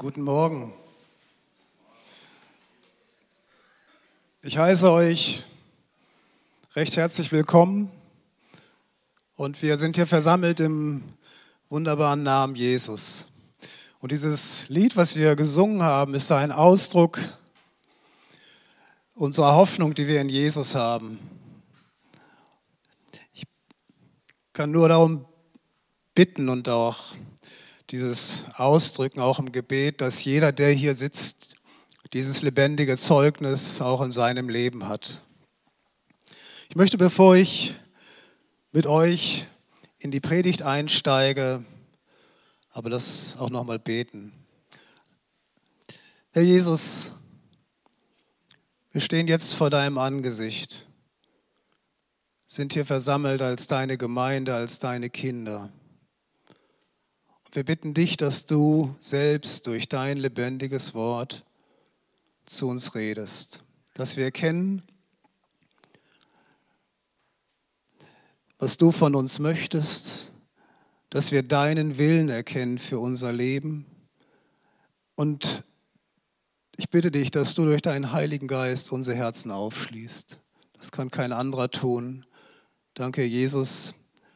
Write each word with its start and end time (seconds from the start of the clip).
Guten 0.00 0.22
Morgen. 0.22 0.72
Ich 4.42 4.56
heiße 4.56 4.92
euch 4.92 5.42
recht 6.76 6.96
herzlich 6.96 7.32
willkommen 7.32 7.90
und 9.34 9.60
wir 9.60 9.76
sind 9.76 9.96
hier 9.96 10.06
versammelt 10.06 10.60
im 10.60 11.02
wunderbaren 11.68 12.22
Namen 12.22 12.54
Jesus. 12.54 13.26
Und 13.98 14.12
dieses 14.12 14.68
Lied, 14.68 14.96
was 14.96 15.16
wir 15.16 15.34
gesungen 15.34 15.82
haben, 15.82 16.14
ist 16.14 16.30
ein 16.30 16.52
Ausdruck 16.52 17.18
unserer 19.14 19.56
Hoffnung, 19.56 19.94
die 19.94 20.06
wir 20.06 20.20
in 20.20 20.28
Jesus 20.28 20.76
haben. 20.76 21.18
Ich 23.32 23.42
kann 24.52 24.70
nur 24.70 24.88
darum 24.88 25.24
bitten 26.14 26.48
und 26.48 26.68
auch 26.68 27.16
dieses 27.90 28.44
Ausdrücken 28.54 29.20
auch 29.20 29.38
im 29.38 29.52
Gebet, 29.52 30.00
dass 30.00 30.24
jeder, 30.24 30.52
der 30.52 30.72
hier 30.72 30.94
sitzt, 30.94 31.56
dieses 32.12 32.42
lebendige 32.42 32.96
Zeugnis 32.96 33.80
auch 33.80 34.02
in 34.02 34.12
seinem 34.12 34.48
Leben 34.48 34.88
hat. 34.88 35.22
Ich 36.68 36.76
möchte, 36.76 36.98
bevor 36.98 37.36
ich 37.36 37.74
mit 38.72 38.86
euch 38.86 39.46
in 39.98 40.10
die 40.10 40.20
Predigt 40.20 40.62
einsteige, 40.62 41.64
aber 42.70 42.90
das 42.90 43.36
auch 43.38 43.50
nochmal 43.50 43.78
beten. 43.78 44.32
Herr 46.32 46.42
Jesus, 46.42 47.10
wir 48.92 49.00
stehen 49.00 49.28
jetzt 49.28 49.54
vor 49.54 49.70
deinem 49.70 49.98
Angesicht, 49.98 50.86
sind 52.44 52.74
hier 52.74 52.84
versammelt 52.84 53.42
als 53.42 53.66
deine 53.66 53.96
Gemeinde, 53.98 54.54
als 54.54 54.78
deine 54.78 55.10
Kinder. 55.10 55.70
Wir 57.52 57.64
bitten 57.64 57.94
dich, 57.94 58.18
dass 58.18 58.44
du 58.44 58.94
selbst 58.98 59.66
durch 59.66 59.88
dein 59.88 60.18
lebendiges 60.18 60.92
Wort 60.92 61.46
zu 62.44 62.68
uns 62.68 62.94
redest, 62.94 63.62
dass 63.94 64.18
wir 64.18 64.24
erkennen, 64.24 64.82
was 68.58 68.76
du 68.76 68.90
von 68.90 69.14
uns 69.14 69.38
möchtest, 69.38 70.30
dass 71.08 71.32
wir 71.32 71.42
deinen 71.42 71.96
Willen 71.96 72.28
erkennen 72.28 72.78
für 72.78 72.98
unser 72.98 73.32
Leben. 73.32 73.86
Und 75.14 75.64
ich 76.76 76.90
bitte 76.90 77.10
dich, 77.10 77.30
dass 77.30 77.54
du 77.54 77.64
durch 77.64 77.80
deinen 77.80 78.12
Heiligen 78.12 78.46
Geist 78.46 78.92
unsere 78.92 79.16
Herzen 79.16 79.50
aufschließt. 79.50 80.38
Das 80.74 80.92
kann 80.92 81.10
kein 81.10 81.32
anderer 81.32 81.70
tun. 81.70 82.26
Danke, 82.92 83.24
Jesus, 83.24 83.94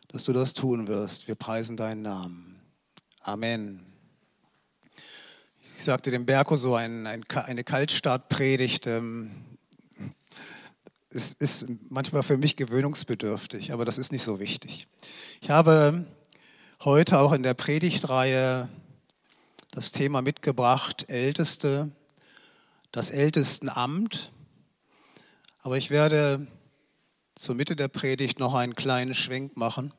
dass 0.08 0.25
du 0.25 0.33
das 0.33 0.55
tun 0.55 0.89
wirst. 0.89 1.29
Wir 1.29 1.34
preisen 1.34 1.77
deinen 1.77 2.03
Namen. 2.03 2.52
Amen. 3.25 3.78
Ich 5.61 5.84
sagte 5.84 6.11
dem 6.11 6.27
Berko 6.27 6.56
so 6.56 6.75
ein, 6.75 7.06
ein, 7.06 7.23
eine 7.29 7.62
Kaltstartpredigt. 7.62 8.89
Ähm, 8.89 9.31
es 11.09 11.33
ist 11.34 11.69
manchmal 11.89 12.25
für 12.25 12.37
mich 12.37 12.56
gewöhnungsbedürftig, 12.56 13.73
aber 13.73 13.84
das 13.84 13.98
ist 13.98 14.11
nicht 14.11 14.25
so 14.25 14.41
wichtig. 14.41 14.89
Ich 15.41 15.51
habe 15.51 16.05
heute 16.84 17.20
auch 17.20 17.33
in 17.33 17.45
der 17.45 17.55
Predigtreihe 17.55 18.69
das 19.70 19.92
Thema 19.92 20.20
mitgebracht, 20.20 21.09
Älteste, 21.09 21.92
das 22.91 23.12
Ältestenamt. 23.12 24.33
Aber 25.61 25.77
ich 25.77 25.91
werde 25.91 26.48
zur 27.36 27.55
Mitte 27.55 27.77
der 27.77 27.86
Predigt 27.86 28.41
noch 28.41 28.57
einen 28.57 28.75
kleinen 28.75 29.14
Schwenk 29.14 29.57
machen 29.57 29.95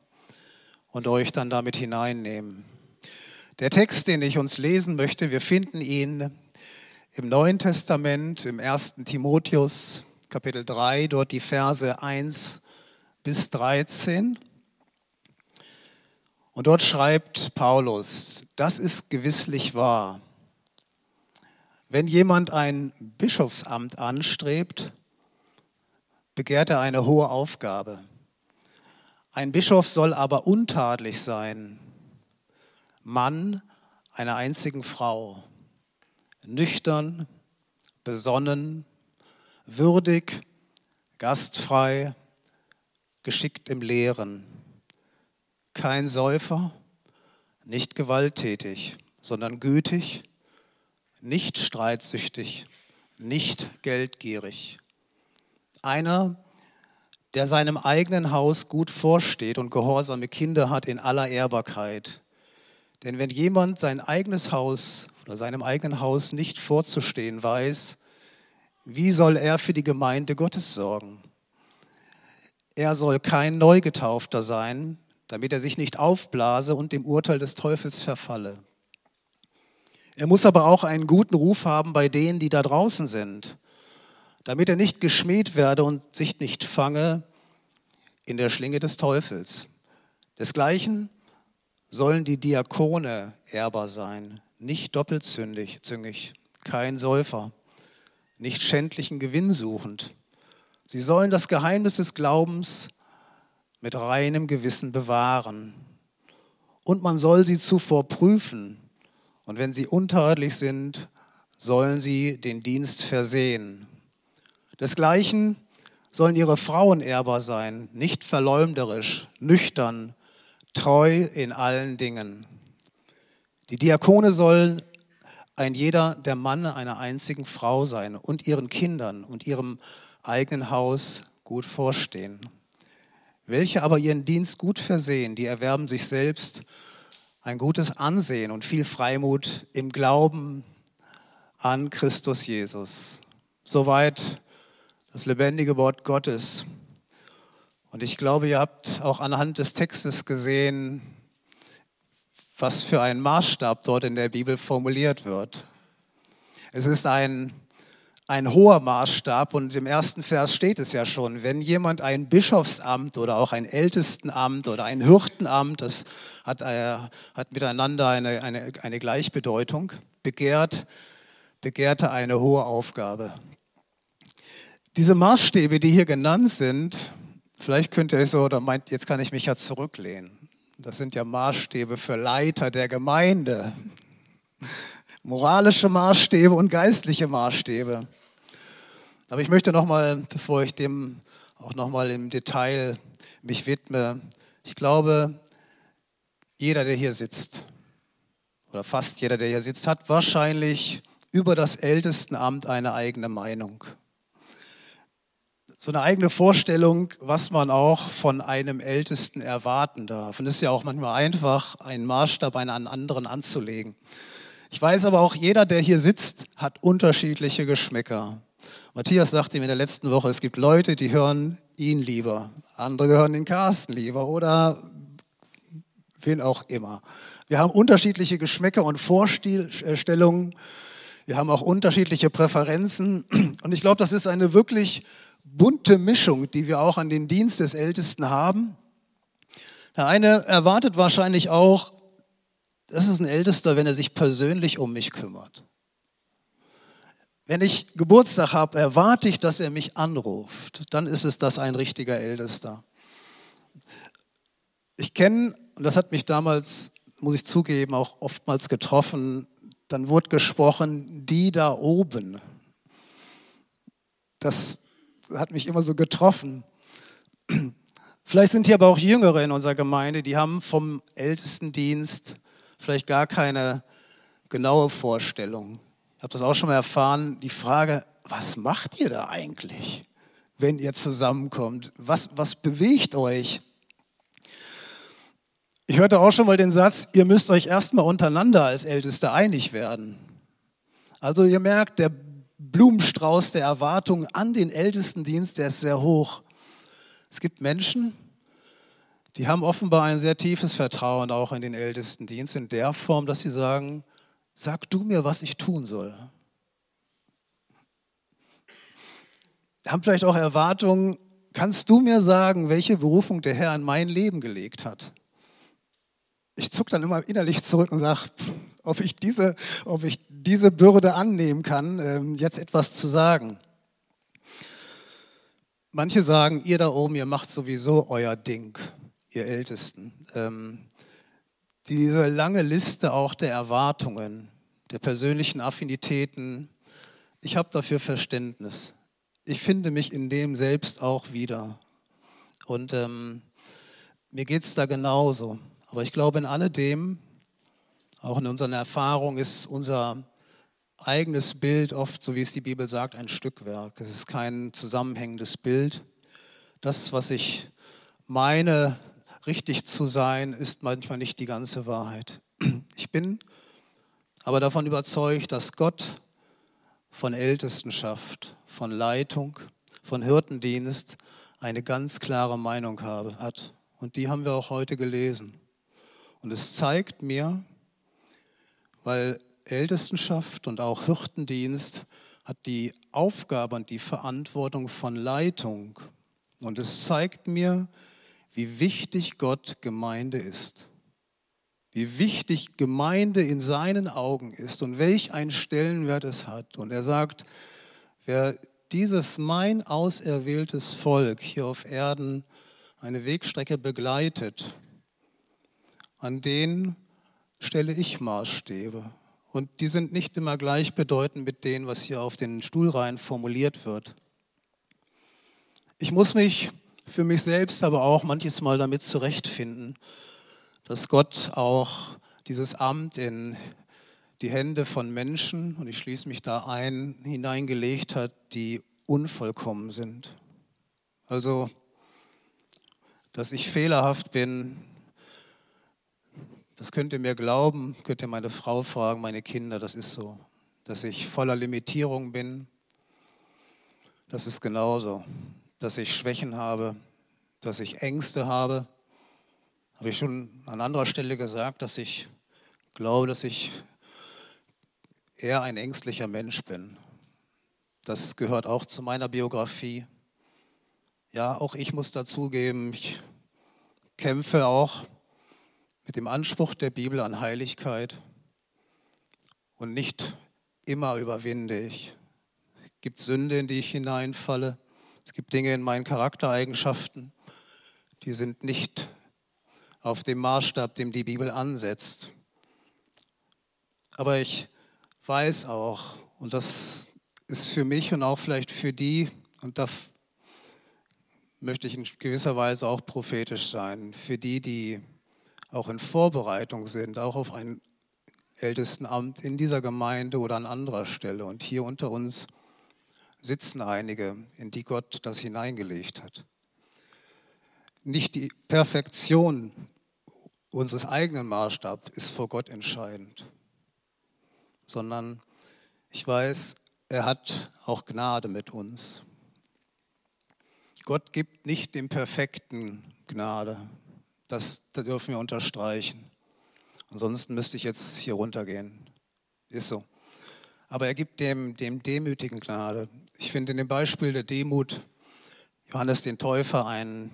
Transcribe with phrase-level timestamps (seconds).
[0.92, 2.73] und euch dann damit hineinnehmen.
[3.60, 6.36] Der Text, den ich uns lesen möchte, wir finden ihn
[7.12, 8.96] im Neuen Testament, im 1.
[9.04, 12.60] Timotheus, Kapitel 3, dort die Verse 1
[13.22, 14.40] bis 13.
[16.50, 20.20] Und dort schreibt Paulus, das ist gewisslich wahr.
[21.88, 24.90] Wenn jemand ein Bischofsamt anstrebt,
[26.34, 28.02] begehrt er eine hohe Aufgabe.
[29.30, 31.78] Ein Bischof soll aber untadelig sein,
[33.04, 33.62] Mann
[34.12, 35.42] einer einzigen Frau,
[36.46, 37.28] nüchtern,
[38.02, 38.86] besonnen,
[39.66, 40.40] würdig,
[41.18, 42.14] gastfrei,
[43.22, 44.46] geschickt im Lehren,
[45.74, 46.72] kein Säufer,
[47.64, 50.22] nicht gewalttätig, sondern gütig,
[51.20, 52.66] nicht streitsüchtig,
[53.18, 54.78] nicht geldgierig.
[55.82, 56.36] Einer,
[57.34, 62.22] der seinem eigenen Haus gut vorsteht und gehorsame Kinder hat in aller Ehrbarkeit.
[63.04, 67.98] Denn wenn jemand sein eigenes Haus oder seinem eigenen Haus nicht vorzustehen weiß,
[68.86, 71.22] wie soll er für die Gemeinde Gottes sorgen?
[72.74, 74.98] Er soll kein Neugetaufter sein,
[75.28, 78.58] damit er sich nicht aufblase und dem Urteil des Teufels verfalle.
[80.16, 83.58] Er muss aber auch einen guten Ruf haben bei denen, die da draußen sind,
[84.44, 87.22] damit er nicht geschmäht werde und sich nicht fange
[88.24, 89.66] in der Schlinge des Teufels.
[90.38, 91.10] Desgleichen
[91.94, 96.32] sollen die Diakone ehrbar sein, nicht doppelzüngig,
[96.64, 97.52] kein Säufer,
[98.36, 100.12] nicht schändlichen Gewinn suchend.
[100.88, 102.88] Sie sollen das Geheimnis des Glaubens
[103.80, 105.72] mit reinem Gewissen bewahren.
[106.84, 108.80] Und man soll sie zuvor prüfen.
[109.44, 111.08] Und wenn sie untadelig sind,
[111.58, 113.86] sollen sie den Dienst versehen.
[114.80, 115.58] Desgleichen
[116.10, 120.14] sollen ihre Frauen ehrbar sein, nicht verleumderisch, nüchtern,
[120.74, 122.46] treu in allen Dingen.
[123.70, 124.82] Die Diakone sollen
[125.56, 129.78] ein jeder der Mann einer einzigen Frau sein und ihren Kindern und ihrem
[130.22, 132.40] eigenen Haus gut vorstehen.
[133.46, 136.62] Welche aber ihren Dienst gut versehen, die erwerben sich selbst
[137.42, 140.64] ein gutes Ansehen und viel Freimut im Glauben
[141.58, 143.20] an Christus Jesus.
[143.64, 144.40] Soweit
[145.12, 146.64] das lebendige Wort Gottes.
[147.94, 151.00] Und ich glaube, ihr habt auch anhand des Textes gesehen,
[152.58, 155.64] was für ein Maßstab dort in der Bibel formuliert wird.
[156.72, 157.52] Es ist ein,
[158.26, 163.16] ein hoher Maßstab und im ersten Vers steht es ja schon, wenn jemand ein Bischofsamt
[163.16, 166.02] oder auch ein Ältestenamt oder ein Hirtenamt, das
[166.42, 166.96] hat, äh,
[167.34, 169.92] hat miteinander eine, eine, eine Gleichbedeutung,
[170.24, 170.88] begehrt,
[171.60, 173.32] begehrte eine hohe Aufgabe.
[174.96, 177.12] Diese Maßstäbe, die hier genannt sind,
[177.64, 180.30] Vielleicht könnt ihr so, oder meint, jetzt kann ich mich ja zurücklehnen.
[180.76, 183.72] Das sind ja Maßstäbe für Leiter der Gemeinde.
[185.22, 188.06] moralische Maßstäbe und geistliche Maßstäbe.
[189.30, 191.20] Aber ich möchte nochmal, bevor ich dem
[191.56, 192.98] auch nochmal im Detail
[193.40, 194.20] mich widme,
[194.62, 195.40] ich glaube,
[196.58, 197.64] jeder, der hier sitzt,
[198.72, 201.02] oder fast jeder, der hier sitzt, hat wahrscheinlich
[201.32, 203.84] über das Ältestenamt eine eigene Meinung.
[205.84, 210.40] So eine eigene Vorstellung, was man auch von einem Ältesten erwarten darf.
[210.40, 213.94] Und es ist ja auch manchmal einfach, einen Maßstab einen anderen anzulegen.
[214.70, 218.40] Ich weiß aber auch, jeder, der hier sitzt, hat unterschiedliche Geschmäcker.
[218.94, 223.08] Matthias sagte mir in der letzten Woche, es gibt Leute, die hören ihn lieber, andere
[223.08, 224.82] hören den Carsten lieber oder
[226.18, 227.02] wen auch immer.
[227.46, 230.54] Wir haben unterschiedliche Geschmäcker und Vorstellungen.
[231.26, 233.26] Wir haben auch unterschiedliche Präferenzen.
[233.62, 235.04] Und ich glaube, das ist eine wirklich
[235.56, 238.76] bunte Mischung, die wir auch an den Dienst des Ältesten haben.
[239.96, 241.92] Der eine erwartet wahrscheinlich auch,
[242.88, 245.64] das ist ein Ältester, wenn er sich persönlich um mich kümmert.
[247.46, 250.82] Wenn ich Geburtstag habe, erwarte ich, dass er mich anruft.
[250.90, 252.82] Dann ist es das ein richtiger Ältester.
[254.96, 259.46] Ich kenne, und das hat mich damals, muss ich zugeben, auch oftmals getroffen,
[259.88, 262.40] dann wurde gesprochen, die da oben.
[264.38, 264.78] Das
[265.32, 266.64] hat mich immer so getroffen.
[268.24, 272.36] Vielleicht sind hier aber auch Jüngere in unserer Gemeinde, die haben vom Ältestendienst
[272.78, 273.84] vielleicht gar keine
[274.48, 275.80] genaue Vorstellung
[276.24, 280.06] habe das auch schon mal erfahren, die Frage, was macht ihr da eigentlich,
[280.56, 281.92] wenn ihr zusammenkommt?
[281.98, 283.60] Was, was bewegt euch?
[285.86, 289.74] Ich hörte auch schon mal den Satz, ihr müsst euch erstmal untereinander als Älteste einig
[289.74, 290.16] werden.
[291.20, 292.10] Also ihr merkt, der
[292.58, 296.42] Blumenstrauß der Erwartungen an den Ältestendienst, der ist sehr hoch.
[297.30, 298.16] Es gibt Menschen,
[299.36, 303.40] die haben offenbar ein sehr tiefes Vertrauen auch in den Ältestendienst in der Form, dass
[303.40, 304.04] sie sagen,
[304.52, 306.14] sag du mir, was ich tun soll.
[309.86, 311.18] Haben vielleicht auch Erwartungen,
[311.52, 315.12] kannst du mir sagen, welche Berufung der Herr in mein Leben gelegt hat?
[316.56, 318.20] Ich zucke dann immer innerlich zurück und sage,
[318.84, 323.58] ob ich diese, ob ich diese Bürde annehmen kann, ähm, jetzt etwas zu sagen.
[325.90, 328.78] Manche sagen, ihr da oben, ihr macht sowieso euer Ding,
[329.30, 330.12] ihr Ältesten.
[330.34, 330.78] Ähm,
[331.88, 334.48] diese lange Liste auch der Erwartungen,
[334.90, 336.68] der persönlichen Affinitäten,
[337.40, 338.94] ich habe dafür Verständnis.
[339.44, 341.78] Ich finde mich in dem selbst auch wieder.
[342.66, 343.42] Und ähm,
[344.30, 345.58] mir geht es da genauso.
[345.88, 347.18] Aber ich glaube, in alledem,
[348.24, 350.24] auch in unseren Erfahrungen, ist unser
[350.96, 354.00] eigenes Bild oft, so wie es die Bibel sagt, ein Stückwerk.
[354.00, 356.02] Es ist kein zusammenhängendes Bild.
[356.80, 357.68] Das, was ich
[358.26, 358.96] meine,
[359.46, 362.40] richtig zu sein, ist manchmal nicht die ganze Wahrheit.
[362.96, 363.38] Ich bin
[364.44, 366.14] aber davon überzeugt, dass Gott
[367.10, 369.60] von Ältestenschaft, von Leitung,
[370.02, 371.18] von Hirtendienst
[371.60, 373.74] eine ganz klare Meinung habe, hat.
[373.98, 375.60] Und die haben wir auch heute gelesen.
[376.40, 377.62] Und es zeigt mir,
[379.04, 382.04] weil Ältestenschaft und auch Hirtendienst
[382.44, 385.98] hat die Aufgabe und die Verantwortung von Leitung.
[386.60, 387.88] Und es zeigt mir,
[388.52, 390.88] wie wichtig Gott Gemeinde ist.
[391.92, 396.76] Wie wichtig Gemeinde in seinen Augen ist und welch einen Stellenwert es hat.
[396.76, 397.44] Und er sagt,
[398.26, 398.58] wer
[398.92, 402.44] dieses mein auserwähltes Volk hier auf Erden
[403.00, 404.74] eine Wegstrecke begleitet,
[406.18, 406.96] an den
[407.60, 409.10] stelle ich Maßstäbe.
[409.52, 414.14] Und die sind nicht immer gleichbedeutend mit denen, was hier auf den Stuhlreihen formuliert wird.
[415.98, 416.70] Ich muss mich
[417.06, 419.96] für mich selbst aber auch manches Mal damit zurechtfinden,
[420.84, 423.56] dass Gott auch dieses Amt in
[424.42, 430.34] die Hände von Menschen, und ich schließe mich da ein, hineingelegt hat, die unvollkommen sind.
[431.26, 431.70] Also,
[433.32, 434.76] dass ich fehlerhaft bin,
[436.76, 440.38] das könnt ihr mir glauben, könnt ihr meine Frau fragen, meine Kinder, das ist so.
[440.84, 442.66] Dass ich voller Limitierung bin,
[444.28, 445.24] das ist genauso
[445.84, 446.96] dass ich Schwächen habe,
[447.60, 448.86] dass ich Ängste habe.
[449.96, 452.26] Habe ich schon an anderer Stelle gesagt, dass ich
[452.94, 453.70] glaube, dass ich
[455.36, 456.96] eher ein ängstlicher Mensch bin.
[458.04, 460.06] Das gehört auch zu meiner Biografie.
[461.32, 463.20] Ja, auch ich muss dazugeben, ich
[464.16, 465.04] kämpfe auch
[466.06, 468.20] mit dem Anspruch der Bibel an Heiligkeit
[469.76, 470.36] und nicht
[470.86, 472.14] immer überwinde ich.
[472.82, 474.78] Es gibt Sünde, in die ich hineinfalle.
[475.24, 477.32] Es gibt Dinge in meinen Charaktereigenschaften,
[478.22, 479.08] die sind nicht
[480.00, 482.30] auf dem Maßstab, dem die Bibel ansetzt.
[484.16, 484.68] Aber ich
[485.26, 487.06] weiß auch, und das
[487.48, 489.30] ist für mich und auch vielleicht für die,
[489.62, 489.86] und da
[491.60, 495.00] möchte ich in gewisser Weise auch prophetisch sein, für die, die
[495.74, 497.80] auch in Vorbereitung sind, auch auf ein
[498.56, 501.44] Ältestenamt in dieser Gemeinde oder an anderer Stelle.
[501.44, 502.46] Und hier unter uns
[503.40, 506.44] sitzen einige, in die Gott das hineingelegt hat.
[508.04, 509.72] Nicht die Perfektion
[510.70, 513.50] unseres eigenen Maßstabs ist vor Gott entscheidend,
[514.84, 515.40] sondern
[516.10, 516.76] ich weiß,
[517.08, 519.22] er hat auch Gnade mit uns.
[521.04, 523.76] Gott gibt nicht dem Perfekten Gnade.
[524.48, 526.30] Das, das dürfen wir unterstreichen.
[527.10, 529.06] Ansonsten müsste ich jetzt hier runtergehen.
[529.70, 530.04] Ist so.
[530.88, 533.08] Aber er gibt dem, dem Demütigen Gnade.
[533.38, 535.00] Ich finde in dem Beispiel der Demut
[535.92, 537.30] Johannes den Täufer ein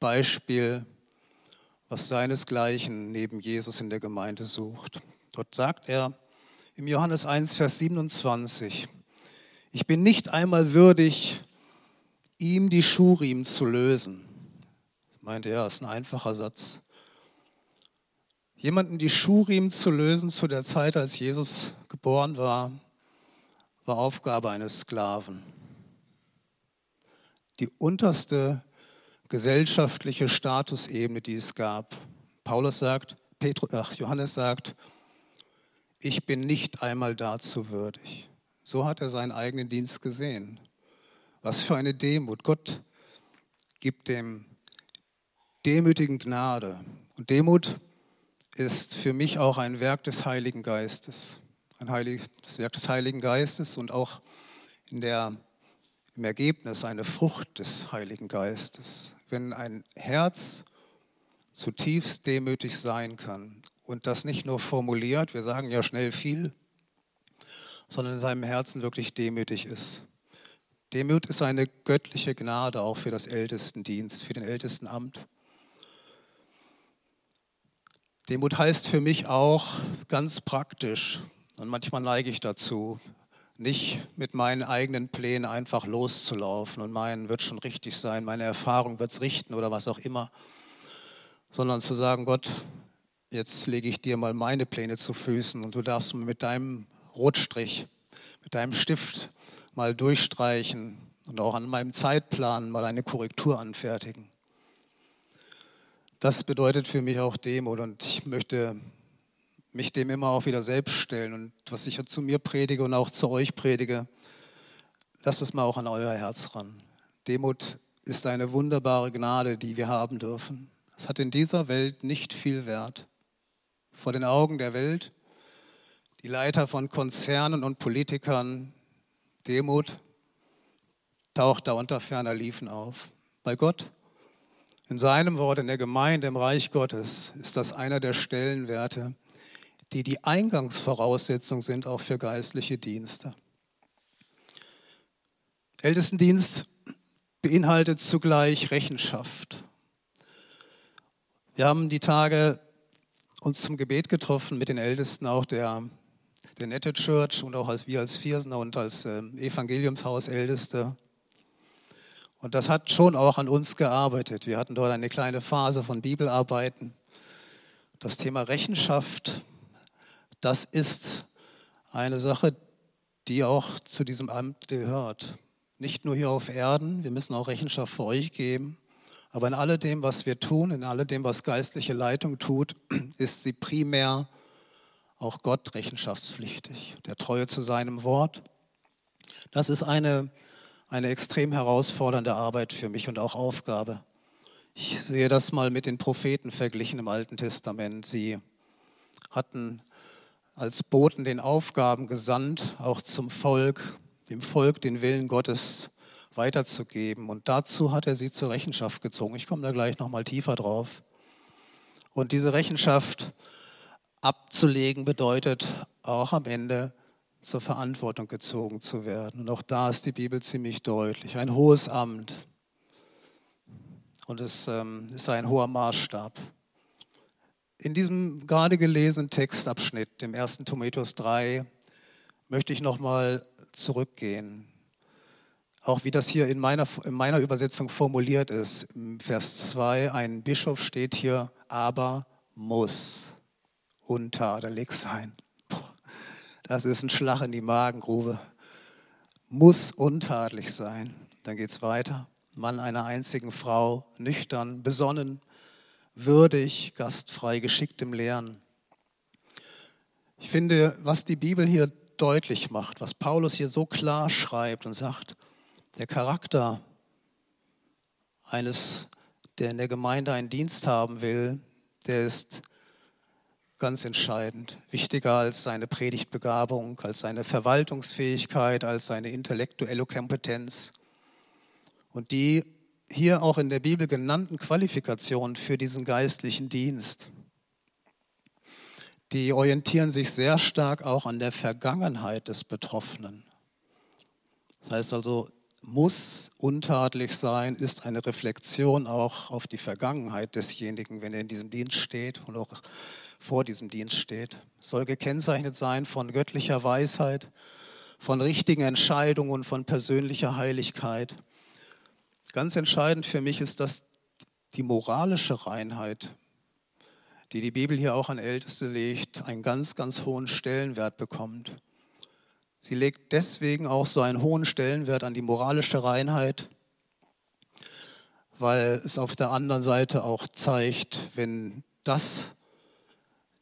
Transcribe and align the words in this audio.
Beispiel, 0.00 0.84
was 1.88 2.08
seinesgleichen 2.08 3.12
neben 3.12 3.40
Jesus 3.40 3.80
in 3.80 3.90
der 3.90 4.00
Gemeinde 4.00 4.44
sucht. 4.44 5.00
Dort 5.32 5.54
sagt 5.54 5.88
er 5.88 6.12
im 6.76 6.88
Johannes 6.88 7.26
1, 7.26 7.54
Vers 7.54 7.78
27, 7.78 8.88
ich 9.72 9.86
bin 9.86 10.02
nicht 10.02 10.30
einmal 10.30 10.72
würdig, 10.72 11.40
ihm 12.38 12.70
die 12.70 12.82
Schuhriemen 12.82 13.44
zu 13.44 13.64
lösen. 13.64 14.31
Meinte 15.24 15.50
er, 15.50 15.68
ist 15.68 15.80
ein 15.82 15.88
einfacher 15.88 16.34
Satz. 16.34 16.80
Jemanden 18.56 18.98
die 18.98 19.08
Schuhriemen 19.08 19.70
zu 19.70 19.92
lösen 19.92 20.30
zu 20.30 20.48
der 20.48 20.64
Zeit, 20.64 20.96
als 20.96 21.16
Jesus 21.16 21.76
geboren 21.88 22.36
war, 22.36 22.72
war 23.84 23.98
Aufgabe 23.98 24.50
eines 24.50 24.80
Sklaven. 24.80 25.44
Die 27.60 27.68
unterste 27.78 28.64
gesellschaftliche 29.28 30.28
Statusebene, 30.28 31.20
die 31.20 31.34
es 31.34 31.54
gab. 31.54 31.96
Paulus 32.42 32.80
sagt, 32.80 33.14
Petru, 33.38 33.68
ach, 33.70 33.94
Johannes 33.94 34.34
sagt, 34.34 34.74
ich 36.00 36.26
bin 36.26 36.40
nicht 36.40 36.82
einmal 36.82 37.14
dazu 37.14 37.70
würdig. 37.70 38.28
So 38.64 38.84
hat 38.86 39.00
er 39.00 39.08
seinen 39.08 39.30
eigenen 39.30 39.68
Dienst 39.68 40.02
gesehen. 40.02 40.58
Was 41.42 41.62
für 41.62 41.76
eine 41.76 41.94
Demut. 41.94 42.42
Gott 42.42 42.82
gibt 43.78 44.08
dem 44.08 44.46
Demütigen 45.64 46.18
Gnade. 46.18 46.76
Und 47.16 47.30
Demut 47.30 47.78
ist 48.56 48.96
für 48.96 49.12
mich 49.12 49.38
auch 49.38 49.58
ein 49.58 49.78
Werk 49.78 50.02
des 50.02 50.24
Heiligen 50.24 50.64
Geistes. 50.64 51.38
Ein 51.78 51.88
heiliges 51.88 52.58
Werk 52.58 52.72
des 52.72 52.88
Heiligen 52.88 53.20
Geistes 53.20 53.78
und 53.78 53.92
auch 53.92 54.20
in 54.90 55.00
der, 55.00 55.36
im 56.16 56.24
Ergebnis 56.24 56.84
eine 56.84 57.04
Frucht 57.04 57.60
des 57.60 57.92
Heiligen 57.92 58.26
Geistes. 58.26 59.14
Wenn 59.30 59.52
ein 59.52 59.84
Herz 59.94 60.64
zutiefst 61.52 62.26
demütig 62.26 62.76
sein 62.76 63.16
kann 63.16 63.62
und 63.84 64.08
das 64.08 64.24
nicht 64.24 64.44
nur 64.44 64.58
formuliert, 64.58 65.32
wir 65.32 65.44
sagen 65.44 65.70
ja 65.70 65.84
schnell 65.84 66.10
viel, 66.10 66.52
sondern 67.88 68.14
in 68.14 68.20
seinem 68.20 68.42
Herzen 68.42 68.82
wirklich 68.82 69.14
demütig 69.14 69.66
ist. 69.66 70.02
Demut 70.92 71.26
ist 71.26 71.40
eine 71.40 71.68
göttliche 71.84 72.34
Gnade 72.34 72.80
auch 72.80 72.96
für 72.96 73.12
das 73.12 73.28
Ältestendienst, 73.28 74.24
für 74.24 74.32
den 74.32 74.42
Ältestenamt. 74.42 75.20
Demut 78.28 78.56
heißt 78.56 78.86
für 78.86 79.00
mich 79.00 79.26
auch 79.26 79.66
ganz 80.06 80.40
praktisch, 80.40 81.20
und 81.56 81.66
manchmal 81.66 82.02
neige 82.02 82.30
ich 82.30 82.38
dazu, 82.38 83.00
nicht 83.58 84.06
mit 84.16 84.32
meinen 84.32 84.62
eigenen 84.62 85.08
Plänen 85.08 85.44
einfach 85.44 85.86
loszulaufen 85.86 86.84
und 86.84 86.92
meinen, 86.92 87.28
wird 87.28 87.42
schon 87.42 87.58
richtig 87.58 87.96
sein, 87.96 88.24
meine 88.24 88.44
Erfahrung 88.44 89.00
wird 89.00 89.10
es 89.10 89.20
richten 89.20 89.54
oder 89.54 89.72
was 89.72 89.88
auch 89.88 89.98
immer, 89.98 90.30
sondern 91.50 91.80
zu 91.80 91.96
sagen, 91.96 92.24
Gott, 92.24 92.48
jetzt 93.30 93.66
lege 93.66 93.88
ich 93.88 94.00
dir 94.00 94.16
mal 94.16 94.34
meine 94.34 94.66
Pläne 94.66 94.96
zu 94.96 95.14
Füßen 95.14 95.62
und 95.64 95.74
du 95.74 95.82
darfst 95.82 96.14
mit 96.14 96.44
deinem 96.44 96.86
Rotstrich, 97.16 97.88
mit 98.44 98.54
deinem 98.54 98.72
Stift 98.72 99.30
mal 99.74 99.96
durchstreichen 99.96 100.96
und 101.26 101.40
auch 101.40 101.54
an 101.54 101.66
meinem 101.66 101.92
Zeitplan 101.92 102.70
mal 102.70 102.84
eine 102.84 103.02
Korrektur 103.02 103.58
anfertigen. 103.58 104.31
Das 106.22 106.44
bedeutet 106.44 106.86
für 106.86 107.02
mich 107.02 107.18
auch 107.18 107.36
Demut 107.36 107.80
und 107.80 108.04
ich 108.04 108.26
möchte 108.26 108.76
mich 109.72 109.92
dem 109.92 110.08
immer 110.08 110.28
auch 110.28 110.46
wieder 110.46 110.62
selbst 110.62 110.94
stellen 110.94 111.32
und 111.32 111.52
was 111.68 111.88
ich 111.88 112.00
zu 112.00 112.22
mir 112.22 112.38
predige 112.38 112.84
und 112.84 112.94
auch 112.94 113.10
zu 113.10 113.28
euch 113.28 113.56
predige, 113.56 114.06
lasst 115.24 115.42
es 115.42 115.52
mal 115.52 115.64
auch 115.64 115.78
an 115.78 115.88
euer 115.88 116.14
Herz 116.14 116.54
ran. 116.54 116.78
Demut 117.26 117.76
ist 118.04 118.24
eine 118.28 118.52
wunderbare 118.52 119.10
Gnade, 119.10 119.58
die 119.58 119.76
wir 119.76 119.88
haben 119.88 120.20
dürfen. 120.20 120.70
Es 120.96 121.08
hat 121.08 121.18
in 121.18 121.32
dieser 121.32 121.66
Welt 121.66 122.04
nicht 122.04 122.32
viel 122.32 122.66
Wert. 122.66 123.08
Vor 123.90 124.12
den 124.12 124.22
Augen 124.22 124.58
der 124.58 124.74
Welt, 124.74 125.10
die 126.22 126.28
Leiter 126.28 126.68
von 126.68 126.88
Konzernen 126.88 127.64
und 127.64 127.80
Politikern, 127.80 128.72
Demut 129.48 129.96
taucht 131.34 131.66
da 131.66 131.72
unter 131.72 131.98
ferner 131.98 132.32
Liefen 132.32 132.68
auf. 132.68 133.08
Bei 133.42 133.56
Gott, 133.56 133.90
in 134.92 134.98
seinem 134.98 135.38
Wort, 135.38 135.58
in 135.58 135.68
der 135.68 135.78
Gemeinde, 135.78 136.26
im 136.26 136.36
Reich 136.36 136.70
Gottes, 136.70 137.32
ist 137.40 137.56
das 137.56 137.72
einer 137.72 137.98
der 137.98 138.12
Stellenwerte, 138.12 139.14
die 139.94 140.02
die 140.02 140.22
Eingangsvoraussetzung 140.22 141.62
sind 141.62 141.86
auch 141.86 142.02
für 142.02 142.18
geistliche 142.18 142.76
Dienste. 142.76 143.34
Ältestendienst 145.80 146.66
beinhaltet 147.40 148.00
zugleich 148.00 148.70
Rechenschaft. 148.70 149.64
Wir 151.54 151.64
haben 151.64 151.88
die 151.88 152.00
Tage 152.00 152.60
uns 153.40 153.62
zum 153.62 153.78
Gebet 153.78 154.10
getroffen 154.10 154.58
mit 154.58 154.68
den 154.68 154.76
Ältesten 154.76 155.26
auch 155.26 155.46
der 155.46 155.84
der 156.58 156.66
Nette 156.66 156.92
Church 156.92 157.42
und 157.42 157.54
auch 157.54 157.68
als 157.68 157.86
wir 157.86 158.00
als 158.00 158.18
Viersener 158.18 158.58
und 158.58 158.76
als 158.76 159.06
äh, 159.06 159.20
Evangeliumshaus 159.38 160.28
Älteste. 160.28 160.94
Und 162.42 162.56
das 162.56 162.68
hat 162.68 162.90
schon 162.90 163.14
auch 163.14 163.38
an 163.38 163.48
uns 163.48 163.76
gearbeitet. 163.76 164.48
Wir 164.48 164.58
hatten 164.58 164.74
dort 164.74 164.90
eine 164.90 165.08
kleine 165.08 165.40
Phase 165.40 165.84
von 165.84 166.02
Bibelarbeiten. 166.02 166.92
Das 168.00 168.16
Thema 168.16 168.42
Rechenschaft, 168.42 169.42
das 170.40 170.64
ist 170.64 171.24
eine 171.92 172.18
Sache, 172.18 172.56
die 173.28 173.44
auch 173.44 173.78
zu 173.78 174.02
diesem 174.02 174.28
Amt 174.28 174.66
gehört. 174.66 175.38
Nicht 175.78 176.04
nur 176.04 176.16
hier 176.16 176.30
auf 176.30 176.48
Erden, 176.48 177.04
wir 177.04 177.12
müssen 177.12 177.32
auch 177.34 177.46
Rechenschaft 177.46 177.94
für 177.94 178.02
euch 178.02 178.32
geben, 178.32 178.76
aber 179.30 179.46
in 179.46 179.54
alledem, 179.54 180.02
was 180.02 180.26
wir 180.26 180.40
tun, 180.40 180.72
in 180.72 180.82
alledem, 180.82 181.22
was 181.22 181.44
geistliche 181.44 181.92
Leitung 181.92 182.40
tut, 182.40 182.74
ist 183.18 183.44
sie 183.44 183.52
primär 183.52 184.28
auch 185.20 185.42
Gott 185.42 185.76
rechenschaftspflichtig, 185.76 186.96
der 187.06 187.14
Treue 187.14 187.46
zu 187.46 187.62
seinem 187.62 188.02
Wort. 188.02 188.42
Das 189.52 189.70
ist 189.70 189.84
eine, 189.84 190.28
eine 190.92 191.08
extrem 191.08 191.52
herausfordernde 191.52 192.34
Arbeit 192.34 192.74
für 192.74 192.90
mich 192.90 193.08
und 193.08 193.18
auch 193.18 193.34
Aufgabe. 193.34 194.02
Ich 194.74 195.00
sehe 195.00 195.30
das 195.30 195.50
mal 195.50 195.70
mit 195.70 195.86
den 195.86 195.96
Propheten 195.96 196.50
verglichen 196.50 196.98
im 196.98 197.08
Alten 197.08 197.38
Testament. 197.38 198.04
Sie 198.04 198.38
hatten 199.30 199.80
als 200.54 200.82
Boten 200.82 201.24
den 201.24 201.40
Aufgaben 201.40 202.06
gesandt, 202.06 202.76
auch 202.78 203.00
zum 203.00 203.30
Volk, 203.30 203.98
dem 204.28 204.42
Volk 204.42 204.82
den 204.82 205.00
Willen 205.00 205.28
Gottes 205.28 205.88
weiterzugeben. 206.34 207.30
Und 207.30 207.48
dazu 207.48 207.92
hat 207.92 208.06
er 208.06 208.14
sie 208.14 208.30
zur 208.30 208.50
Rechenschaft 208.50 209.00
gezogen. 209.00 209.34
Ich 209.34 209.46
komme 209.46 209.62
da 209.62 209.70
gleich 209.70 209.98
noch 209.98 210.10
mal 210.10 210.24
tiefer 210.24 210.56
drauf. 210.56 211.02
Und 212.12 212.32
diese 212.32 212.52
Rechenschaft 212.52 213.32
abzulegen 214.20 215.06
bedeutet 215.06 215.68
auch 216.02 216.34
am 216.34 216.44
Ende 216.44 216.92
zur 217.42 217.60
Verantwortung 217.60 218.28
gezogen 218.28 218.80
zu 218.80 219.04
werden. 219.04 219.42
Und 219.42 219.50
auch 219.50 219.62
da 219.62 219.90
ist 219.90 220.06
die 220.06 220.12
Bibel 220.12 220.40
ziemlich 220.40 220.82
deutlich. 220.82 221.36
Ein 221.36 221.54
hohes 221.54 221.88
Amt. 221.88 222.34
Und 224.26 224.40
es 224.40 224.68
ähm, 224.68 225.10
ist 225.12 225.28
ein 225.28 225.48
hoher 225.48 225.66
Maßstab. 225.66 226.38
In 227.78 227.94
diesem 227.94 228.46
gerade 228.46 228.78
gelesenen 228.78 229.28
Textabschnitt, 229.28 230.22
dem 230.22 230.34
1. 230.34 230.58
Timotheus 230.58 231.16
3, 231.16 231.66
möchte 232.48 232.72
ich 232.72 232.80
nochmal 232.80 233.44
zurückgehen. 233.72 234.68
Auch 235.82 236.04
wie 236.04 236.12
das 236.12 236.28
hier 236.28 236.46
in 236.46 236.60
meiner, 236.60 236.86
in 237.04 237.14
meiner 237.14 237.40
Übersetzung 237.40 237.88
formuliert 237.88 238.52
ist. 238.52 238.84
Im 238.94 239.18
Vers 239.18 239.70
2, 239.70 240.12
ein 240.12 240.42
Bischof 240.44 240.80
steht 240.80 241.16
hier, 241.16 241.50
aber 241.66 242.24
muss 242.54 243.34
untadelig 244.04 244.92
sein. 244.92 245.34
Das 246.64 246.84
ist 246.84 247.02
ein 247.02 247.10
Schlag 247.10 247.40
in 247.42 247.50
die 247.50 247.60
Magengrube. 247.60 248.38
Muss 249.48 249.90
untadelig 249.90 250.72
sein. 250.72 251.12
Dann 251.42 251.56
geht 251.56 251.70
es 251.70 251.82
weiter. 251.82 252.28
Mann 252.54 252.78
einer 252.78 253.04
einzigen 253.04 253.50
Frau, 253.50 254.04
nüchtern, 254.18 254.82
besonnen, 254.82 255.40
würdig, 256.14 256.94
gastfrei, 256.94 257.58
geschickt 257.58 258.00
im 258.02 258.12
Lehren. 258.12 258.60
Ich 260.38 260.50
finde, 260.50 260.96
was 261.00 261.24
die 261.24 261.36
Bibel 261.36 261.66
hier 261.66 261.90
deutlich 262.16 262.70
macht, 262.70 263.00
was 263.00 263.14
Paulus 263.14 263.54
hier 263.54 263.68
so 263.68 263.84
klar 263.84 264.30
schreibt 264.30 264.86
und 264.86 264.94
sagt, 264.94 265.34
der 265.98 266.06
Charakter 266.06 266.80
eines, 268.44 269.08
der 269.58 269.70
in 269.72 269.78
der 269.78 269.88
Gemeinde 269.88 270.32
einen 270.32 270.50
Dienst 270.50 270.86
haben 270.86 271.22
will, 271.22 271.58
der 272.06 272.24
ist 272.24 272.62
ganz 273.82 274.04
entscheidend, 274.04 274.78
wichtiger 274.92 275.32
als 275.32 275.64
seine 275.64 275.88
Predigtbegabung, 275.88 277.00
als 277.00 277.18
seine 277.18 277.42
Verwaltungsfähigkeit, 277.42 278.84
als 278.84 279.06
seine 279.06 279.30
intellektuelle 279.30 280.06
Kompetenz. 280.06 280.92
Und 282.12 282.30
die 282.30 282.64
hier 283.10 283.42
auch 283.42 283.58
in 283.58 283.70
der 283.70 283.80
Bibel 283.80 284.06
genannten 284.06 284.56
Qualifikationen 284.56 285.56
für 285.56 285.76
diesen 285.78 286.04
geistlichen 286.04 286.68
Dienst, 286.68 287.30
die 289.32 289.52
orientieren 289.52 290.12
sich 290.12 290.30
sehr 290.30 290.58
stark 290.58 291.02
auch 291.02 291.26
an 291.26 291.40
der 291.40 291.50
Vergangenheit 291.50 292.46
des 292.46 292.62
Betroffenen. 292.62 293.42
Das 294.82 294.92
heißt 294.92 295.12
also, 295.12 295.48
muss 295.80 296.50
untadelig 296.58 297.36
sein, 297.36 297.74
ist 297.74 298.06
eine 298.06 298.24
Reflexion 298.24 299.08
auch 299.08 299.50
auf 299.50 299.66
die 299.66 299.78
Vergangenheit 299.78 300.54
desjenigen, 300.54 301.20
wenn 301.20 301.34
er 301.34 301.40
in 301.40 301.48
diesem 301.48 301.68
Dienst 301.68 301.96
steht 301.96 302.40
und 302.46 302.56
auch 302.56 302.80
vor 303.42 303.64
diesem 303.64 303.90
Dienst 303.90 304.16
steht. 304.16 304.58
Es 304.80 304.90
soll 304.90 305.04
gekennzeichnet 305.04 305.74
sein 305.74 306.06
von 306.06 306.32
göttlicher 306.32 306.84
Weisheit, 306.84 307.48
von 308.18 308.40
richtigen 308.40 308.82
Entscheidungen 308.82 309.50
und 309.50 309.64
von 309.64 309.84
persönlicher 309.84 310.56
Heiligkeit. 310.56 311.34
Ganz 312.52 312.76
entscheidend 312.76 313.26
für 313.26 313.40
mich 313.40 313.60
ist, 313.60 313.80
dass 313.80 314.04
die 314.74 314.84
moralische 314.84 315.66
Reinheit, 315.66 316.34
die 317.50 317.60
die 317.60 317.72
Bibel 317.72 317.98
hier 317.98 318.14
auch 318.14 318.28
an 318.28 318.38
Älteste 318.38 318.86
legt, 318.86 319.44
einen 319.44 319.62
ganz, 319.62 319.96
ganz 319.96 320.24
hohen 320.24 320.46
Stellenwert 320.46 321.16
bekommt. 321.16 321.74
Sie 322.78 322.94
legt 322.94 323.32
deswegen 323.32 323.88
auch 323.88 324.06
so 324.06 324.20
einen 324.20 324.40
hohen 324.40 324.64
Stellenwert 324.64 325.24
an 325.24 325.34
die 325.34 325.42
moralische 325.42 326.04
Reinheit, 326.04 326.68
weil 328.58 329.02
es 329.04 329.18
auf 329.18 329.34
der 329.34 329.50
anderen 329.50 329.82
Seite 329.82 330.22
auch 330.22 330.46
zeigt, 330.46 331.28
wenn 331.34 331.82
das 332.04 332.54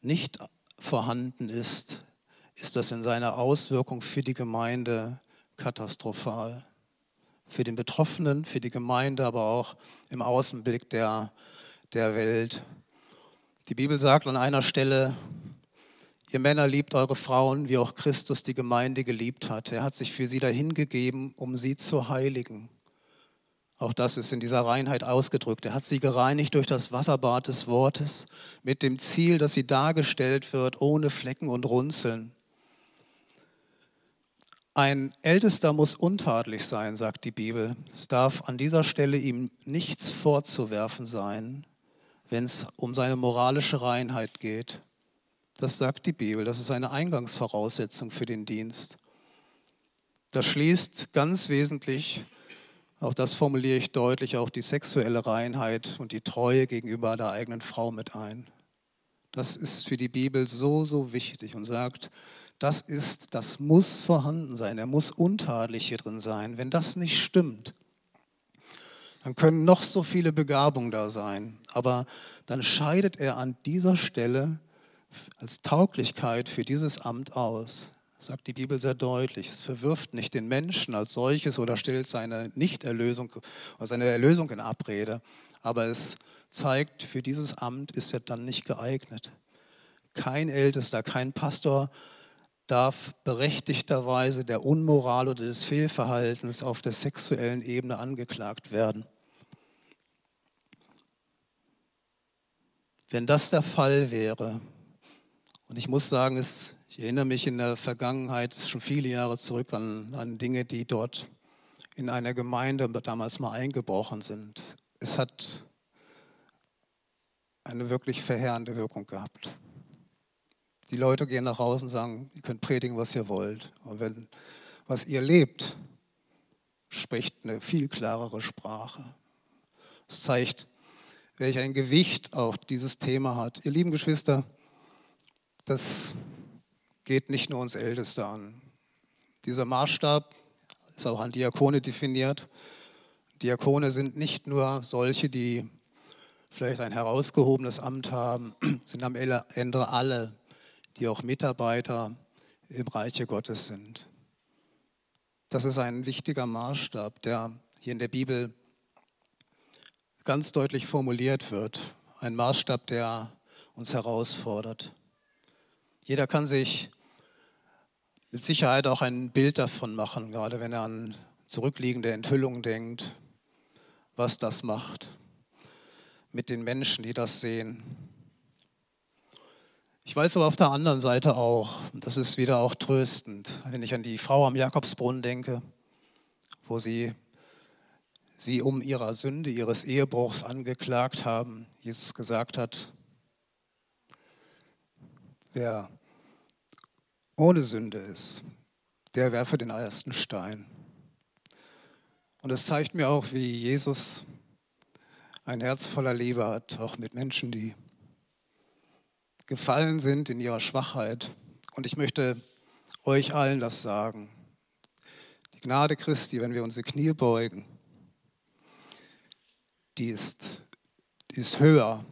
nicht 0.01 0.39
vorhanden 0.77 1.49
ist, 1.49 2.03
ist 2.55 2.75
das 2.75 2.91
in 2.91 3.03
seiner 3.03 3.37
Auswirkung 3.37 4.01
für 4.01 4.21
die 4.21 4.33
Gemeinde 4.33 5.19
katastrophal 5.57 6.65
für 7.51 7.65
den 7.65 7.75
Betroffenen, 7.75 8.45
für 8.45 8.61
die 8.61 8.69
Gemeinde, 8.69 9.25
aber 9.25 9.43
auch 9.43 9.75
im 10.09 10.21
Außenblick 10.21 10.89
der, 10.89 11.33
der 11.93 12.15
Welt. 12.15 12.63
Die 13.67 13.75
Bibel 13.75 13.99
sagt 13.99 14.25
an 14.25 14.37
einer 14.37 14.61
Stelle, 14.61 15.13
ihr 16.29 16.39
Männer 16.39 16.65
liebt 16.67 16.95
eure 16.95 17.15
Frauen, 17.15 17.67
wie 17.67 17.77
auch 17.77 17.93
Christus 17.93 18.43
die 18.43 18.53
Gemeinde 18.53 19.03
geliebt 19.03 19.49
hat. 19.49 19.73
Er 19.73 19.83
hat 19.83 19.95
sich 19.95 20.13
für 20.13 20.29
sie 20.29 20.39
dahingegeben, 20.39 21.33
um 21.35 21.57
sie 21.57 21.75
zu 21.75 22.07
heiligen. 22.07 22.69
Auch 23.81 23.93
das 23.93 24.15
ist 24.15 24.31
in 24.31 24.39
dieser 24.39 24.61
Reinheit 24.61 25.03
ausgedrückt. 25.03 25.65
Er 25.65 25.73
hat 25.73 25.83
sie 25.83 25.99
gereinigt 25.99 26.53
durch 26.53 26.67
das 26.67 26.91
Wasserbad 26.91 27.47
des 27.47 27.65
Wortes 27.65 28.27
mit 28.61 28.83
dem 28.83 28.99
Ziel, 28.99 29.39
dass 29.39 29.53
sie 29.53 29.65
dargestellt 29.65 30.53
wird 30.53 30.79
ohne 30.81 31.09
Flecken 31.09 31.49
und 31.49 31.65
Runzeln. 31.65 32.31
Ein 34.75 35.11
Ältester 35.23 35.73
muss 35.73 35.95
untadelig 35.95 36.63
sein, 36.63 36.95
sagt 36.95 37.25
die 37.25 37.31
Bibel. 37.31 37.75
Es 37.91 38.07
darf 38.07 38.43
an 38.43 38.59
dieser 38.59 38.83
Stelle 38.83 39.17
ihm 39.17 39.49
nichts 39.65 40.11
vorzuwerfen 40.11 41.07
sein, 41.07 41.65
wenn 42.29 42.43
es 42.43 42.67
um 42.75 42.93
seine 42.93 43.15
moralische 43.15 43.81
Reinheit 43.81 44.39
geht. 44.39 44.79
Das 45.57 45.79
sagt 45.79 46.05
die 46.05 46.13
Bibel. 46.13 46.45
Das 46.45 46.59
ist 46.59 46.69
eine 46.69 46.91
Eingangsvoraussetzung 46.91 48.11
für 48.11 48.27
den 48.27 48.45
Dienst. 48.45 48.97
Das 50.29 50.45
schließt 50.45 51.13
ganz 51.13 51.49
wesentlich, 51.49 52.25
auch 53.01 53.13
das 53.13 53.33
formuliere 53.33 53.77
ich 53.77 53.91
deutlich, 53.91 54.37
auch 54.37 54.49
die 54.49 54.61
sexuelle 54.61 55.25
Reinheit 55.25 55.95
und 55.99 56.11
die 56.11 56.21
Treue 56.21 56.67
gegenüber 56.67 57.17
der 57.17 57.31
eigenen 57.31 57.61
Frau 57.61 57.91
mit 57.91 58.15
ein. 58.15 58.47
Das 59.31 59.55
ist 59.55 59.87
für 59.87 59.97
die 59.97 60.09
Bibel 60.09 60.47
so, 60.47 60.85
so 60.85 61.11
wichtig 61.11 61.55
und 61.55 61.65
sagt, 61.65 62.11
das 62.59 62.81
ist, 62.81 63.33
das 63.33 63.59
muss 63.59 63.97
vorhanden 63.97 64.55
sein. 64.55 64.77
Er 64.77 64.85
muss 64.85 65.09
untadelig 65.09 65.87
hier 65.87 65.97
drin 65.97 66.19
sein. 66.19 66.59
Wenn 66.59 66.69
das 66.69 66.95
nicht 66.95 67.19
stimmt, 67.19 67.73
dann 69.23 69.35
können 69.35 69.65
noch 69.65 69.81
so 69.81 70.03
viele 70.03 70.31
Begabungen 70.31 70.91
da 70.91 71.09
sein. 71.09 71.57
Aber 71.73 72.05
dann 72.45 72.61
scheidet 72.61 73.19
er 73.19 73.37
an 73.37 73.57
dieser 73.65 73.95
Stelle 73.95 74.59
als 75.37 75.61
Tauglichkeit 75.61 76.49
für 76.49 76.63
dieses 76.63 76.99
Amt 76.99 77.35
aus. 77.35 77.91
Sagt 78.21 78.45
die 78.45 78.53
Bibel 78.53 78.79
sehr 78.79 78.93
deutlich. 78.93 79.49
Es 79.49 79.61
verwirft 79.61 80.13
nicht 80.13 80.33
den 80.35 80.47
Menschen 80.47 80.93
als 80.93 81.13
solches 81.13 81.57
oder 81.57 81.75
stellt 81.75 82.07
seine 82.07 82.51
Nichterlösung 82.53 83.31
oder 83.77 83.87
seine 83.87 84.05
Erlösung 84.05 84.49
in 84.51 84.59
Abrede. 84.59 85.21
Aber 85.63 85.85
es 85.85 86.17
zeigt, 86.49 87.01
für 87.01 87.23
dieses 87.23 87.57
Amt 87.57 87.91
ist 87.91 88.13
er 88.13 88.19
dann 88.19 88.45
nicht 88.45 88.65
geeignet. 88.65 89.31
Kein 90.13 90.49
Ältester, 90.49 91.01
kein 91.01 91.33
Pastor 91.33 91.89
darf 92.67 93.13
berechtigterweise 93.23 94.45
der 94.45 94.65
Unmoral 94.65 95.27
oder 95.27 95.43
des 95.43 95.63
Fehlverhaltens 95.63 96.61
auf 96.61 96.81
der 96.81 96.91
sexuellen 96.91 97.63
Ebene 97.63 97.97
angeklagt 97.97 98.71
werden. 98.71 99.05
Wenn 103.09 103.25
das 103.25 103.49
der 103.49 103.61
Fall 103.61 104.11
wäre, 104.11 104.61
und 105.67 105.77
ich 105.77 105.89
muss 105.89 106.07
sagen, 106.07 106.37
es, 106.37 106.75
ich 106.91 106.99
erinnere 106.99 107.23
mich 107.23 107.47
in 107.47 107.57
der 107.57 107.77
Vergangenheit, 107.77 108.53
schon 108.53 108.81
viele 108.81 109.07
Jahre 109.07 109.37
zurück, 109.37 109.73
an, 109.73 110.13
an 110.13 110.37
Dinge, 110.37 110.65
die 110.65 110.83
dort 110.83 111.25
in 111.95 112.09
einer 112.09 112.33
Gemeinde 112.33 112.89
damals 112.89 113.39
mal 113.39 113.51
eingebrochen 113.51 114.19
sind. 114.19 114.61
Es 114.99 115.17
hat 115.17 115.63
eine 117.63 117.89
wirklich 117.89 118.21
verheerende 118.21 118.75
Wirkung 118.75 119.07
gehabt. 119.07 119.57
Die 120.89 120.97
Leute 120.97 121.27
gehen 121.27 121.45
nach 121.45 121.59
Hause 121.59 121.85
und 121.85 121.89
sagen, 121.89 122.29
ihr 122.33 122.41
könnt 122.41 122.59
predigen, 122.59 122.97
was 122.97 123.15
ihr 123.15 123.29
wollt. 123.29 123.71
Aber 123.85 124.01
wenn 124.01 124.27
was 124.85 125.05
ihr 125.05 125.21
lebt, 125.21 125.77
spricht 126.89 127.35
eine 127.43 127.61
viel 127.61 127.87
klarere 127.87 128.41
Sprache. 128.41 129.15
Es 130.09 130.23
zeigt, 130.23 130.67
welch 131.37 131.57
ein 131.57 131.73
Gewicht 131.73 132.33
auch 132.33 132.57
dieses 132.57 132.97
Thema 132.97 133.37
hat. 133.37 133.63
Ihr 133.63 133.71
lieben 133.71 133.91
Geschwister, 133.91 134.43
das 135.63 136.15
geht 137.05 137.29
nicht 137.29 137.49
nur 137.49 137.59
uns 137.59 137.75
Älteste 137.75 138.25
an. 138.25 138.61
Dieser 139.45 139.65
Maßstab 139.65 140.35
ist 140.95 141.07
auch 141.07 141.19
an 141.19 141.31
Diakone 141.31 141.81
definiert. 141.81 142.47
Diakone 143.41 143.91
sind 143.91 144.17
nicht 144.17 144.47
nur 144.47 144.83
solche, 144.83 145.29
die 145.29 145.69
vielleicht 146.49 146.81
ein 146.81 146.91
herausgehobenes 146.91 147.79
Amt 147.79 148.11
haben, 148.11 148.55
sind 148.85 149.03
am 149.03 149.15
Ende 149.15 149.87
alle 149.87 150.33
die 150.97 151.07
auch 151.07 151.23
Mitarbeiter 151.23 152.15
im 152.69 152.87
Reiche 152.87 153.25
Gottes 153.25 153.67
sind. 153.67 154.09
Das 155.49 155.65
ist 155.65 155.77
ein 155.77 156.05
wichtiger 156.05 156.45
Maßstab, 156.45 157.21
der 157.21 157.51
hier 157.79 157.93
in 157.93 157.99
der 157.99 158.07
Bibel 158.07 158.53
ganz 160.23 160.51
deutlich 160.51 160.87
formuliert 160.87 161.51
wird. 161.51 161.95
Ein 162.19 162.35
Maßstab, 162.35 162.87
der 162.87 163.31
uns 163.75 163.93
herausfordert. 163.93 164.93
Jeder 166.03 166.25
kann 166.25 166.47
sich 166.47 166.89
mit 168.31 168.43
Sicherheit 168.43 168.87
auch 168.87 169.03
ein 169.03 169.29
Bild 169.29 169.59
davon 169.59 169.93
machen, 169.93 170.31
gerade 170.31 170.59
wenn 170.59 170.73
er 170.73 170.81
an 170.81 171.15
zurückliegende 171.45 172.11
Enthüllungen 172.11 172.63
denkt, 172.63 173.15
was 174.15 174.39
das 174.39 174.63
macht 174.63 175.09
mit 176.31 176.49
den 176.49 176.63
Menschen, 176.63 177.03
die 177.03 177.13
das 177.13 177.39
sehen. 177.39 177.83
Ich 180.03 180.15
weiß 180.15 180.37
aber 180.37 180.47
auf 180.47 180.55
der 180.55 180.71
anderen 180.71 180.99
Seite 180.99 181.35
auch, 181.35 181.83
das 181.93 182.17
ist 182.17 182.37
wieder 182.37 182.57
auch 182.57 182.73
tröstend, 182.73 183.59
wenn 183.69 183.83
ich 183.83 183.93
an 183.93 184.01
die 184.01 184.17
Frau 184.17 184.47
am 184.47 184.55
Jakobsbrunnen 184.55 185.21
denke, 185.21 185.61
wo 186.65 186.79
sie 186.79 187.13
sie 188.35 188.63
um 188.63 188.81
ihrer 188.81 189.13
Sünde, 189.13 189.51
ihres 189.51 189.83
Ehebruchs 189.83 190.43
angeklagt 190.43 191.25
haben. 191.25 191.67
Jesus 191.79 192.15
gesagt 192.15 192.57
hat, 192.57 192.91
wer 195.53 195.89
ohne 197.35 197.63
Sünde 197.63 197.97
ist, 197.97 198.43
der 199.15 199.31
werfe 199.31 199.57
den 199.57 199.69
ersten 199.69 200.13
Stein. 200.13 200.65
Und 202.41 202.51
es 202.51 202.65
zeigt 202.65 202.95
mir 202.95 203.09
auch, 203.09 203.31
wie 203.31 203.57
Jesus 203.57 204.23
ein 205.45 205.61
Herz 205.61 205.85
voller 205.85 206.13
Liebe 206.13 206.45
hat, 206.45 206.79
auch 206.79 206.97
mit 206.97 207.13
Menschen, 207.13 207.51
die 207.51 207.75
gefallen 209.45 209.99
sind 209.99 210.29
in 210.29 210.39
ihrer 210.39 210.59
Schwachheit. 210.59 211.35
Und 211.73 211.85
ich 211.85 211.97
möchte 211.97 212.39
euch 213.03 213.33
allen 213.33 213.59
das 213.59 213.81
sagen. 213.81 214.29
Die 215.53 215.59
Gnade 215.59 215.95
Christi, 215.95 216.41
wenn 216.41 216.53
wir 216.53 216.63
unsere 216.63 216.83
Knie 216.83 217.13
beugen, 217.13 217.65
die 219.97 220.09
ist, 220.09 220.63
die 221.31 221.39
ist 221.41 221.59
höher 221.59 222.05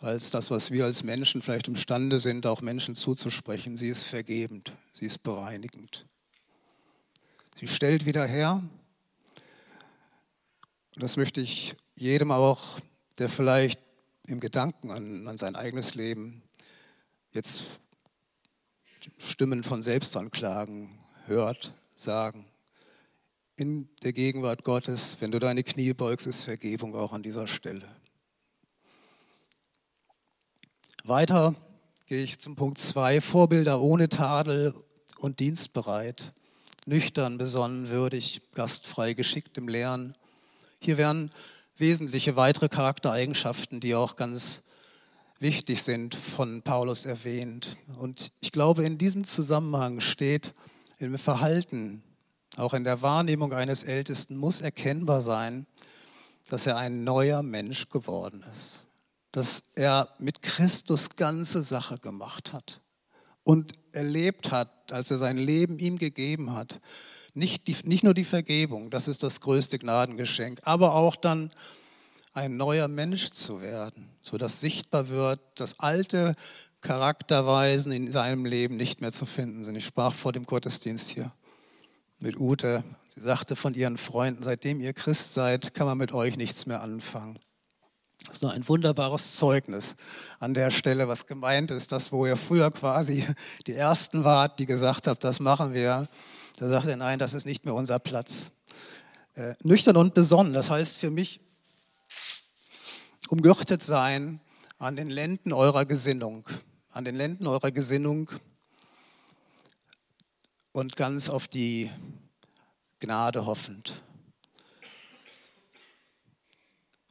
als 0.00 0.30
das, 0.30 0.50
was 0.50 0.70
wir 0.70 0.84
als 0.84 1.02
Menschen 1.02 1.42
vielleicht 1.42 1.68
imstande 1.68 2.18
sind, 2.18 2.46
auch 2.46 2.60
Menschen 2.60 2.94
zuzusprechen. 2.94 3.76
Sie 3.76 3.88
ist 3.88 4.04
vergebend, 4.04 4.72
sie 4.92 5.06
ist 5.06 5.22
bereinigend. 5.22 6.06
Sie 7.54 7.68
stellt 7.68 8.04
wieder 8.04 8.26
her. 8.26 8.62
Und 10.94 11.02
das 11.02 11.16
möchte 11.16 11.40
ich 11.40 11.74
jedem 11.94 12.30
auch, 12.30 12.78
der 13.18 13.28
vielleicht 13.28 13.80
im 14.26 14.40
Gedanken 14.40 14.90
an, 14.90 15.26
an 15.26 15.38
sein 15.38 15.56
eigenes 15.56 15.94
Leben 15.94 16.42
jetzt 17.32 17.80
Stimmen 19.18 19.62
von 19.62 19.82
Selbstanklagen 19.82 20.98
hört, 21.26 21.72
sagen. 21.94 22.46
In 23.56 23.88
der 24.02 24.12
Gegenwart 24.12 24.64
Gottes, 24.64 25.16
wenn 25.20 25.32
du 25.32 25.38
deine 25.38 25.62
Knie 25.62 25.94
beugst, 25.94 26.26
ist 26.26 26.42
Vergebung 26.42 26.94
auch 26.94 27.12
an 27.12 27.22
dieser 27.22 27.46
Stelle. 27.46 27.86
Weiter 31.08 31.54
gehe 32.06 32.24
ich 32.24 32.40
zum 32.40 32.56
Punkt 32.56 32.78
2, 32.78 33.20
Vorbilder 33.20 33.80
ohne 33.80 34.08
Tadel 34.08 34.74
und 35.18 35.38
dienstbereit, 35.38 36.32
nüchtern, 36.84 37.38
besonnen, 37.38 37.90
würdig, 37.90 38.42
gastfrei, 38.54 39.12
geschickt 39.12 39.56
im 39.56 39.68
Lernen. 39.68 40.16
Hier 40.80 40.98
werden 40.98 41.30
wesentliche 41.76 42.34
weitere 42.34 42.68
Charaktereigenschaften, 42.68 43.78
die 43.78 43.94
auch 43.94 44.16
ganz 44.16 44.62
wichtig 45.38 45.84
sind, 45.84 46.16
von 46.16 46.62
Paulus 46.62 47.04
erwähnt. 47.04 47.76
Und 47.98 48.32
ich 48.40 48.50
glaube, 48.50 48.84
in 48.84 48.98
diesem 48.98 49.22
Zusammenhang 49.22 50.00
steht 50.00 50.54
im 50.98 51.18
Verhalten, 51.18 52.02
auch 52.56 52.74
in 52.74 52.82
der 52.82 53.00
Wahrnehmung 53.02 53.52
eines 53.52 53.84
Ältesten, 53.84 54.36
muss 54.36 54.60
erkennbar 54.60 55.22
sein, 55.22 55.66
dass 56.48 56.66
er 56.66 56.78
ein 56.78 57.04
neuer 57.04 57.44
Mensch 57.44 57.90
geworden 57.90 58.44
ist 58.52 58.85
dass 59.36 59.64
er 59.74 60.08
mit 60.18 60.40
Christus 60.40 61.10
ganze 61.10 61.62
Sache 61.62 61.98
gemacht 61.98 62.54
hat 62.54 62.80
und 63.44 63.74
erlebt 63.92 64.50
hat, 64.50 64.90
als 64.90 65.10
er 65.10 65.18
sein 65.18 65.36
Leben 65.36 65.78
ihm 65.78 65.98
gegeben 65.98 66.54
hat. 66.54 66.80
Nicht, 67.34 67.66
die, 67.66 67.76
nicht 67.84 68.02
nur 68.02 68.14
die 68.14 68.24
Vergebung, 68.24 68.88
das 68.88 69.08
ist 69.08 69.22
das 69.22 69.42
größte 69.42 69.78
Gnadengeschenk, 69.78 70.60
aber 70.62 70.94
auch 70.94 71.16
dann 71.16 71.50
ein 72.32 72.56
neuer 72.56 72.88
Mensch 72.88 73.28
zu 73.28 73.60
werden, 73.60 74.08
sodass 74.22 74.60
sichtbar 74.60 75.10
wird, 75.10 75.40
dass 75.56 75.80
alte 75.80 76.34
Charakterweisen 76.80 77.92
in 77.92 78.10
seinem 78.10 78.46
Leben 78.46 78.78
nicht 78.78 79.02
mehr 79.02 79.12
zu 79.12 79.26
finden 79.26 79.64
sind. 79.64 79.76
Ich 79.76 79.84
sprach 79.84 80.14
vor 80.14 80.32
dem 80.32 80.46
Gottesdienst 80.46 81.10
hier 81.10 81.30
mit 82.20 82.40
Ute. 82.40 82.84
Sie 83.14 83.20
sagte 83.20 83.54
von 83.54 83.74
ihren 83.74 83.98
Freunden, 83.98 84.42
seitdem 84.42 84.80
ihr 84.80 84.94
Christ 84.94 85.34
seid, 85.34 85.74
kann 85.74 85.86
man 85.86 85.98
mit 85.98 86.14
euch 86.14 86.38
nichts 86.38 86.64
mehr 86.64 86.80
anfangen. 86.80 87.38
Das 88.26 88.38
ist 88.38 88.42
noch 88.42 88.52
ein 88.52 88.68
wunderbares 88.68 89.36
Zeugnis 89.36 89.94
an 90.40 90.52
der 90.52 90.70
Stelle, 90.70 91.08
was 91.08 91.26
gemeint 91.26 91.70
ist, 91.70 91.92
dass 91.92 92.10
wo 92.10 92.26
ihr 92.26 92.36
früher 92.36 92.70
quasi 92.70 93.26
die 93.66 93.74
Ersten 93.74 94.24
wart, 94.24 94.58
die 94.58 94.66
gesagt 94.66 95.06
habt, 95.06 95.22
das 95.22 95.40
machen 95.40 95.74
wir, 95.74 96.08
da 96.58 96.68
sagt 96.68 96.86
er, 96.86 96.96
nein, 96.96 97.18
das 97.18 97.34
ist 97.34 97.46
nicht 97.46 97.64
mehr 97.64 97.74
unser 97.74 97.98
Platz. 97.98 98.50
Äh, 99.34 99.54
nüchtern 99.62 99.96
und 99.96 100.14
besonnen, 100.14 100.54
das 100.54 100.70
heißt 100.70 100.96
für 100.96 101.10
mich, 101.10 101.40
umgürtet 103.28 103.82
sein 103.82 104.40
an 104.78 104.96
den 104.96 105.10
Lenden 105.10 105.52
eurer 105.52 105.84
Gesinnung, 105.84 106.46
an 106.90 107.04
den 107.04 107.16
Lenden 107.16 107.46
eurer 107.46 107.70
Gesinnung 107.70 108.30
und 110.72 110.96
ganz 110.96 111.28
auf 111.28 111.48
die 111.48 111.90
Gnade 113.00 113.46
hoffend. 113.46 114.02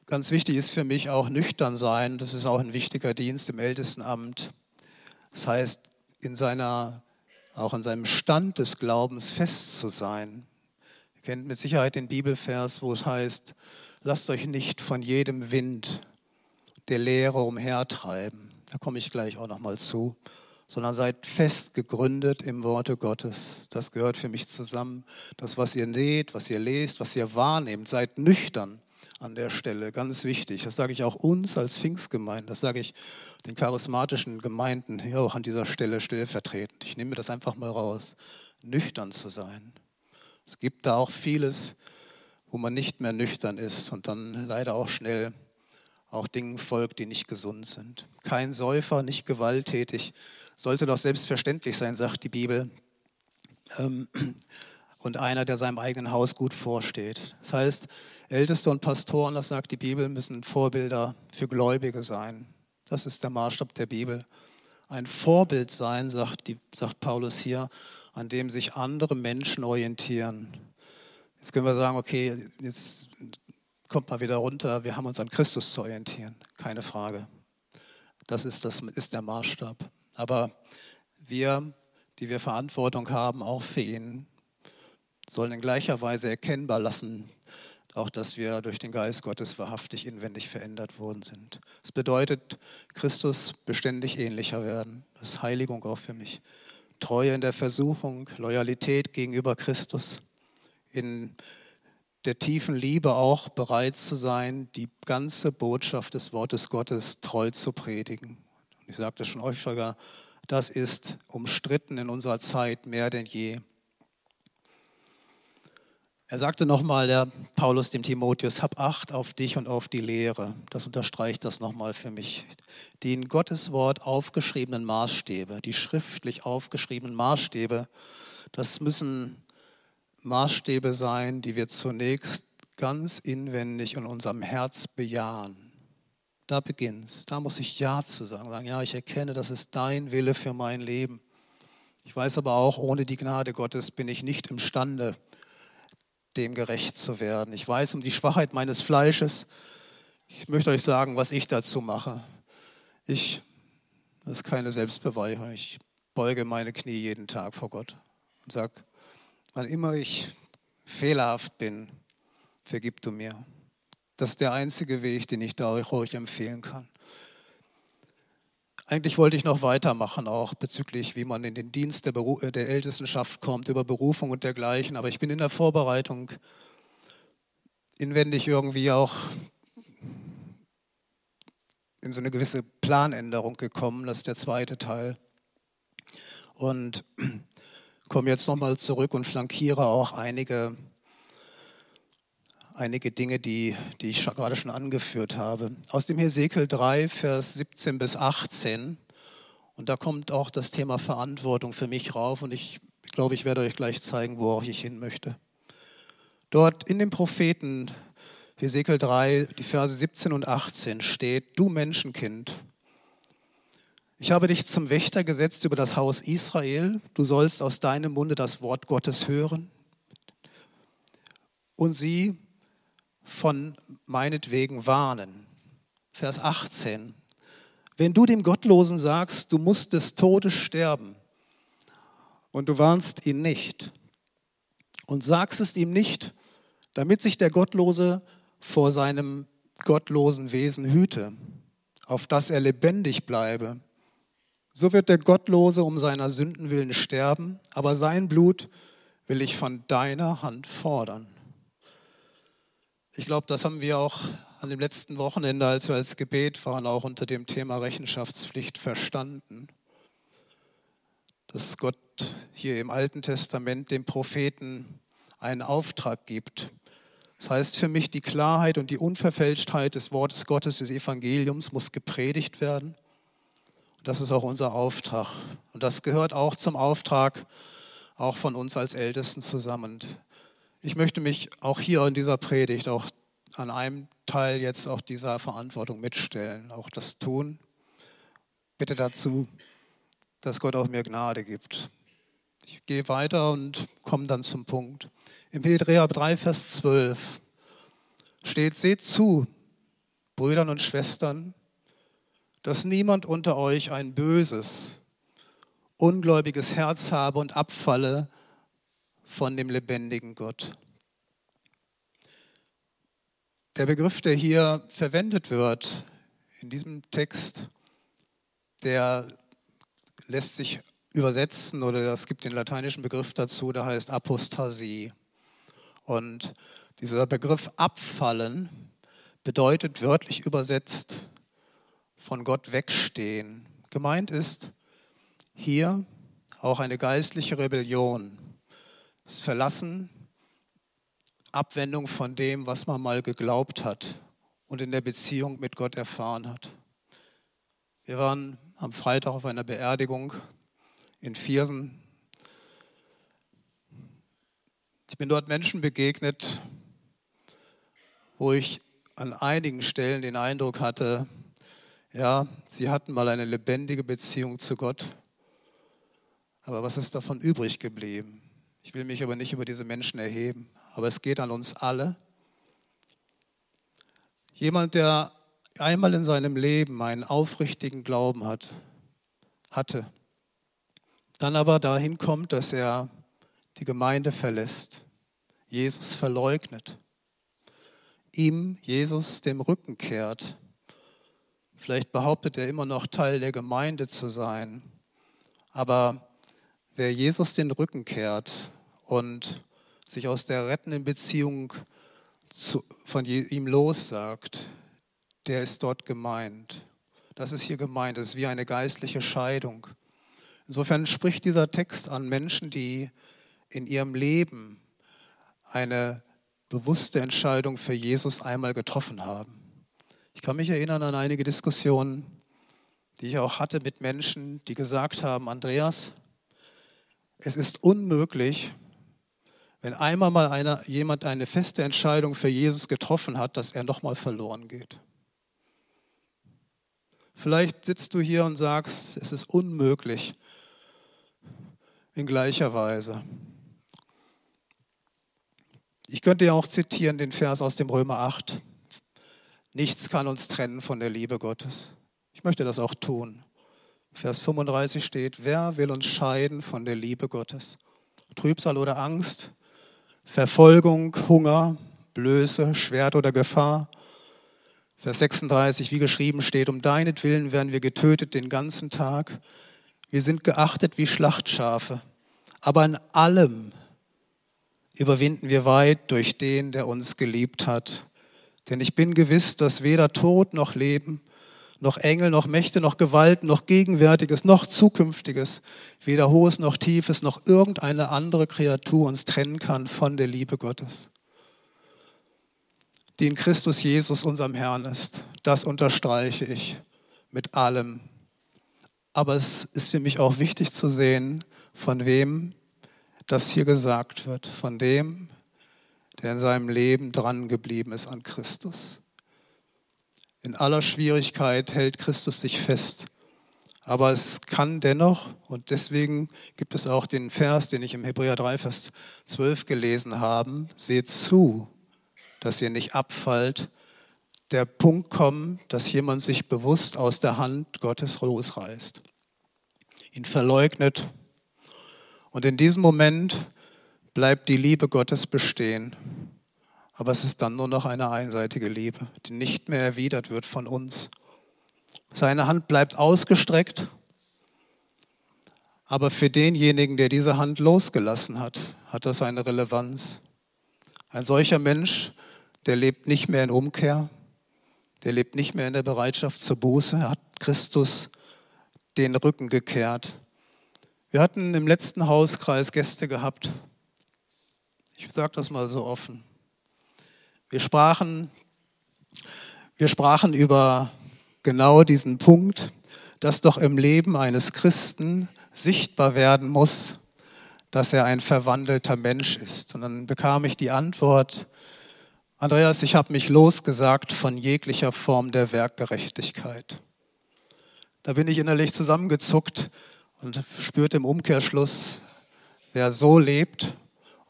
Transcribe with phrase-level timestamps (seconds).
[0.08, 2.20] Ganz wichtig ist für mich auch nüchtern sein.
[2.20, 4.52] Das ist auch ein wichtiger Dienst im Ältestenamt.
[5.34, 5.82] Das heißt,
[6.22, 7.02] in seiner,
[7.56, 10.46] auch in seinem Stand des Glaubens fest zu sein.
[11.16, 13.56] Ihr kennt mit Sicherheit den Bibelvers, wo es heißt,
[14.04, 16.02] lasst euch nicht von jedem Wind
[16.88, 18.52] der Lehre umhertreiben.
[18.72, 20.16] Da komme ich gleich auch nochmal zu.
[20.68, 23.66] Sondern seid fest gegründet im Worte Gottes.
[23.72, 25.04] Das gehört für mich zusammen.
[25.38, 28.80] Das, was ihr näht, was ihr lest, was ihr wahrnehmt, seid nüchtern
[29.20, 30.64] an der Stelle, ganz wichtig.
[30.64, 32.94] Das sage ich auch uns als Pfingstgemeinde, das sage ich
[33.46, 36.84] den charismatischen Gemeinden hier auch an dieser Stelle stellvertretend.
[36.84, 38.16] Ich nehme das einfach mal raus,
[38.62, 39.74] nüchtern zu sein.
[40.46, 41.76] Es gibt da auch vieles,
[42.52, 45.34] wo man nicht mehr nüchtern ist und dann leider auch schnell
[46.12, 48.08] auch Dingen folgt, die nicht gesund sind.
[48.24, 50.14] Kein Säufer, nicht gewalttätig,
[50.56, 52.70] sollte doch selbstverständlich sein, sagt die Bibel.
[53.78, 54.08] Ähm,
[55.06, 57.36] und einer, der seinem eigenen Haus gut vorsteht.
[57.42, 57.88] Das heißt,
[58.30, 62.48] Älteste und Pastoren, das sagt die Bibel, müssen Vorbilder für Gläubige sein.
[62.90, 64.26] Das ist der Maßstab der Bibel.
[64.88, 67.70] Ein Vorbild sein, sagt, die, sagt Paulus hier,
[68.14, 70.48] an dem sich andere Menschen orientieren.
[71.40, 73.10] Jetzt können wir sagen, okay, jetzt
[73.88, 76.36] kommt mal wieder runter, wir haben uns an Christus zu orientieren.
[76.58, 77.28] Keine Frage.
[78.26, 79.78] Das ist, das ist der Maßstab.
[80.16, 80.52] Aber
[81.28, 81.74] wir,
[82.20, 84.26] die wir Verantwortung haben, auch für ihn,
[85.30, 87.30] sollen in gleicher Weise erkennbar lassen,
[87.94, 91.62] auch dass wir durch den Geist Gottes wahrhaftig inwendig verändert worden sind.
[91.84, 92.60] Es bedeutet,
[92.94, 95.04] Christus beständig ähnlicher werden.
[95.14, 96.42] Das ist Heiligung auch für mich.
[97.00, 100.22] Treue in der Versuchung, Loyalität gegenüber Christus,
[100.92, 101.36] in
[102.26, 107.72] der tiefen Liebe auch bereit zu sein, die ganze Botschaft des Wortes Gottes treu zu
[107.72, 108.38] predigen.
[108.80, 109.96] Und ich sagte schon häufiger,
[110.48, 113.60] das ist umstritten in unserer Zeit mehr denn je.
[116.28, 120.56] Er sagte nochmal, der Paulus dem Timotheus, hab Acht auf dich und auf die Lehre.
[120.72, 122.48] Das unterstreicht das nochmal für mich.
[123.04, 127.88] Die in Gottes Wort aufgeschriebenen Maßstäbe, die schriftlich aufgeschriebenen Maßstäbe,
[128.54, 129.44] das müssen
[130.24, 135.56] Maßstäbe sein, die wir zunächst ganz inwendig in unserem Herz bejahen.
[136.48, 137.26] Da beginnt es.
[137.28, 138.50] Da muss ich Ja zu sagen.
[138.50, 141.22] Sagen, ja, ich erkenne, das ist dein Wille für mein Leben.
[142.04, 145.16] Ich weiß aber auch, ohne die Gnade Gottes bin ich nicht imstande,
[146.38, 147.54] dem gerecht zu werden.
[147.54, 149.48] Ich weiß um die Schwachheit meines Fleisches.
[150.28, 152.24] Ich möchte euch sagen, was ich dazu mache.
[153.08, 153.42] Ich,
[154.24, 155.52] das ist keine Selbstbeweicherung.
[155.52, 155.80] Ich
[156.14, 157.96] beuge meine Knie jeden Tag vor Gott
[158.44, 158.74] und sage,
[159.54, 160.36] wann immer ich
[160.84, 161.90] fehlerhaft bin,
[162.64, 163.46] vergib du mir.
[164.18, 166.88] Das ist der einzige Weg, den ich da euch empfehlen kann.
[168.88, 172.52] Eigentlich wollte ich noch weitermachen, auch bezüglich, wie man in den Dienst der, Beru äh,
[172.52, 174.96] der Ältestenschaft kommt, über Berufung und dergleichen.
[174.96, 176.32] Aber ich bin in der Vorbereitung
[177.98, 179.14] inwendig irgendwie auch
[182.02, 184.06] in so eine gewisse Planänderung gekommen.
[184.06, 185.18] Das ist der zweite Teil.
[186.54, 187.04] Und
[188.08, 190.78] komme jetzt nochmal zurück und flankiere auch einige,
[192.76, 195.72] einige Dinge, die, die ich gerade schon angeführt habe.
[195.90, 198.98] Aus dem Hesekiel 3, Vers 17 bis 18.
[199.78, 202.42] Und da kommt auch das Thema Verantwortung für mich rauf.
[202.42, 202.80] Und ich
[203.12, 205.38] glaube, ich werde euch gleich zeigen, wo auch ich hin möchte.
[206.50, 207.92] Dort in dem Propheten
[208.58, 212.54] Hesekiel 3, die Verse 17 und 18 steht, du Menschenkind,
[214.18, 218.34] ich habe dich zum Wächter gesetzt über das Haus Israel, du sollst aus deinem Munde
[218.34, 219.70] das Wort Gottes hören
[221.76, 222.38] und sie
[223.26, 225.46] von meinetwegen warnen.
[226.14, 227.14] Vers 18,
[227.98, 231.16] wenn du dem Gottlosen sagst, du musst des Todes sterben
[232.52, 233.92] und du warnst ihn nicht
[235.08, 236.34] und sagst es ihm nicht,
[236.94, 238.22] damit sich der Gottlose
[238.60, 239.48] vor seinem
[239.84, 241.34] gottlosen Wesen hüte,
[242.06, 243.80] auf dass er lebendig bleibe.
[244.72, 248.70] So wird der Gottlose um seiner Sünden willen sterben, aber sein Blut
[249.28, 251.28] will ich von deiner Hand fordern.
[253.18, 254.20] Ich glaube, das haben wir auch
[254.60, 259.68] an dem letzten Wochenende, als wir als Gebet waren, auch unter dem Thema Rechenschaftspflicht verstanden.
[261.48, 261.96] Dass Gott
[262.52, 265.00] hier im Alten Testament dem Propheten
[265.40, 266.74] einen Auftrag gibt,
[267.38, 271.94] das heißt für mich, die Klarheit und die Unverfälschtheit des Wortes Gottes, des Evangeliums muss
[271.94, 272.96] gepredigt werden.
[274.04, 275.32] Das ist auch unser Auftrag.
[275.72, 277.46] Und das gehört auch zum Auftrag,
[278.18, 280.00] auch von uns als Ältesten zusammen.
[280.86, 283.08] Ich möchte mich auch hier in dieser Predigt auch
[283.56, 287.58] an einem Teil jetzt auch dieser Verantwortung mitstellen, auch das tun.
[288.78, 289.48] Bitte dazu,
[290.42, 291.90] dass Gott auch mir Gnade gibt.
[292.66, 295.10] Ich gehe weiter und komme dann zum Punkt.
[295.50, 297.42] Im Hebräer 3, Vers 12
[298.44, 299.48] steht, seht zu,
[300.36, 301.56] Brüdern und Schwestern,
[302.62, 305.00] dass niemand unter euch ein böses,
[305.98, 308.30] ungläubiges Herz habe und abfalle
[309.26, 310.72] von dem lebendigen Gott.
[313.76, 316.06] Der Begriff, der hier verwendet wird
[316.62, 317.70] in diesem Text,
[318.84, 319.28] der
[320.28, 320.80] lässt sich
[321.12, 325.12] übersetzen oder es gibt den lateinischen Begriff dazu, der heißt Apostasie.
[326.04, 326.54] Und
[327.00, 328.70] dieser Begriff abfallen
[329.44, 331.28] bedeutet wörtlich übersetzt
[332.18, 333.66] von Gott wegstehen.
[333.90, 334.72] Gemeint ist
[335.54, 336.06] hier
[336.62, 338.38] auch eine geistliche Rebellion,
[339.26, 340.10] das Verlassen,
[341.52, 344.22] Abwendung von dem, was man mal geglaubt hat
[344.68, 346.72] und in der Beziehung mit Gott erfahren hat.
[348.06, 350.34] Wir waren am Freitag auf einer Beerdigung
[351.20, 352.02] in Viersen
[355.16, 356.62] Ich bin dort Menschen begegnet,
[358.38, 358.82] wo ich
[359.16, 361.26] an einigen Stellen den Eindruck hatte,
[362.12, 365.06] ja, sie hatten mal eine lebendige Beziehung zu Gott,
[366.64, 368.42] aber was ist davon übrig geblieben?
[368.86, 372.16] Ich will mich aber nicht über diese Menschen erheben, aber es geht an uns alle.
[374.54, 375.32] Jemand, der
[375.80, 378.70] einmal in seinem Leben einen aufrichtigen Glauben hat,
[379.72, 380.06] hatte,
[381.40, 383.10] dann aber dahin kommt, dass er
[383.78, 385.04] die Gemeinde verlässt,
[385.66, 387.00] Jesus verleugnet,
[388.34, 390.58] ihm, Jesus, dem Rücken kehrt.
[391.76, 394.84] Vielleicht behauptet er immer noch Teil der Gemeinde zu sein,
[395.72, 396.30] aber
[396.96, 398.70] wer Jesus den Rücken kehrt
[399.06, 399.64] und
[400.08, 401.74] sich aus der rettenden Beziehung
[402.50, 404.70] zu, von ihm lossagt,
[405.48, 406.86] der ist dort gemeint.
[407.36, 409.88] Das ist hier gemeint, das ist wie eine geistliche Scheidung.
[410.68, 413.10] Insofern spricht dieser Text an Menschen, die
[413.70, 414.80] in ihrem Leben
[415.64, 416.24] eine
[416.70, 419.86] bewusste Entscheidung für Jesus einmal getroffen haben.
[420.34, 422.26] Ich kann mich erinnern an einige Diskussionen,
[423.20, 426.14] die ich auch hatte mit Menschen, die gesagt haben, Andreas,
[427.38, 428.74] es ist unmöglich,
[429.86, 434.16] wenn einmal mal einer, jemand eine feste Entscheidung für Jesus getroffen hat, dass er nochmal
[434.16, 435.00] verloren geht.
[437.36, 440.34] Vielleicht sitzt du hier und sagst, es ist unmöglich
[442.16, 443.24] in gleicher Weise.
[446.08, 448.64] Ich könnte ja auch zitieren den Vers aus dem Römer 8.
[449.74, 451.94] Nichts kann uns trennen von der Liebe Gottes.
[452.34, 453.44] Ich möchte das auch tun.
[454.12, 457.78] Vers 35 steht, wer will uns scheiden von der Liebe Gottes?
[458.34, 459.52] Trübsal oder Angst,
[460.26, 461.78] Verfolgung, Hunger,
[462.14, 463.90] Blöße, Schwert oder Gefahr.
[464.98, 469.40] Vers 36, wie geschrieben steht, um deinetwillen werden wir getötet den ganzen Tag.
[470.10, 472.02] Wir sind geachtet wie Schlachtschafe,
[472.60, 473.72] aber in allem
[474.96, 478.06] überwinden wir weit durch den, der uns geliebt hat.
[478.70, 481.22] Denn ich bin gewiss, dass weder Tod noch Leben,
[481.86, 485.62] noch Engel, noch Mächte, noch Gewalt, noch Gegenwärtiges, noch Zukünftiges,
[486.04, 491.12] weder Hohes noch Tiefes, noch irgendeine andere Kreatur uns trennen kann von der Liebe Gottes,
[493.20, 495.24] die in Christus Jesus, unserem Herrn ist.
[495.44, 496.78] Das unterstreiche ich
[497.32, 498.02] mit allem.
[499.14, 501.44] Aber es ist für mich auch wichtig zu sehen,
[501.74, 502.54] von wem
[503.28, 505.30] das hier gesagt wird, von dem,
[506.22, 509.00] der in seinem Leben dran geblieben ist an Christus.
[510.46, 513.06] In aller Schwierigkeit hält Christus sich fest.
[513.84, 518.36] Aber es kann dennoch, und deswegen gibt es auch den Vers, den ich im Hebräer
[518.36, 518.92] 3, Vers
[519.26, 521.68] 12 gelesen habe, seht zu,
[522.40, 523.70] dass ihr nicht abfallt,
[524.52, 529.02] der Punkt kommen, dass jemand sich bewusst aus der Hand Gottes losreißt,
[530.12, 531.08] ihn verleugnet.
[532.30, 533.48] Und in diesem Moment
[534.14, 535.96] bleibt die Liebe Gottes bestehen.
[536.96, 540.66] Aber es ist dann nur noch eine einseitige Liebe, die nicht mehr erwidert wird von
[540.66, 541.10] uns.
[542.14, 543.90] Seine Hand bleibt ausgestreckt,
[545.86, 550.22] aber für denjenigen, der diese Hand losgelassen hat, hat das eine Relevanz.
[551.10, 552.14] Ein solcher Mensch,
[552.66, 554.10] der lebt nicht mehr in Umkehr,
[555.04, 558.10] der lebt nicht mehr in der Bereitschaft zur Buße, er hat Christus
[558.98, 560.18] den Rücken gekehrt.
[561.12, 563.52] Wir hatten im letzten Hauskreis Gäste gehabt.
[564.96, 566.24] Ich sage das mal so offen.
[567.52, 568.32] Wir sprachen,
[569.78, 570.90] wir sprachen über
[571.44, 572.74] genau diesen Punkt,
[573.20, 576.98] dass doch im Leben eines Christen sichtbar werden muss,
[577.70, 579.76] dass er ein verwandelter Mensch ist.
[579.76, 581.48] Und dann bekam ich die Antwort,
[582.38, 586.82] Andreas, ich habe mich losgesagt von jeglicher Form der Werkgerechtigkeit.
[588.02, 589.70] Da bin ich innerlich zusammengezuckt
[590.24, 592.02] und spürte im Umkehrschluss,
[592.74, 593.76] wer so lebt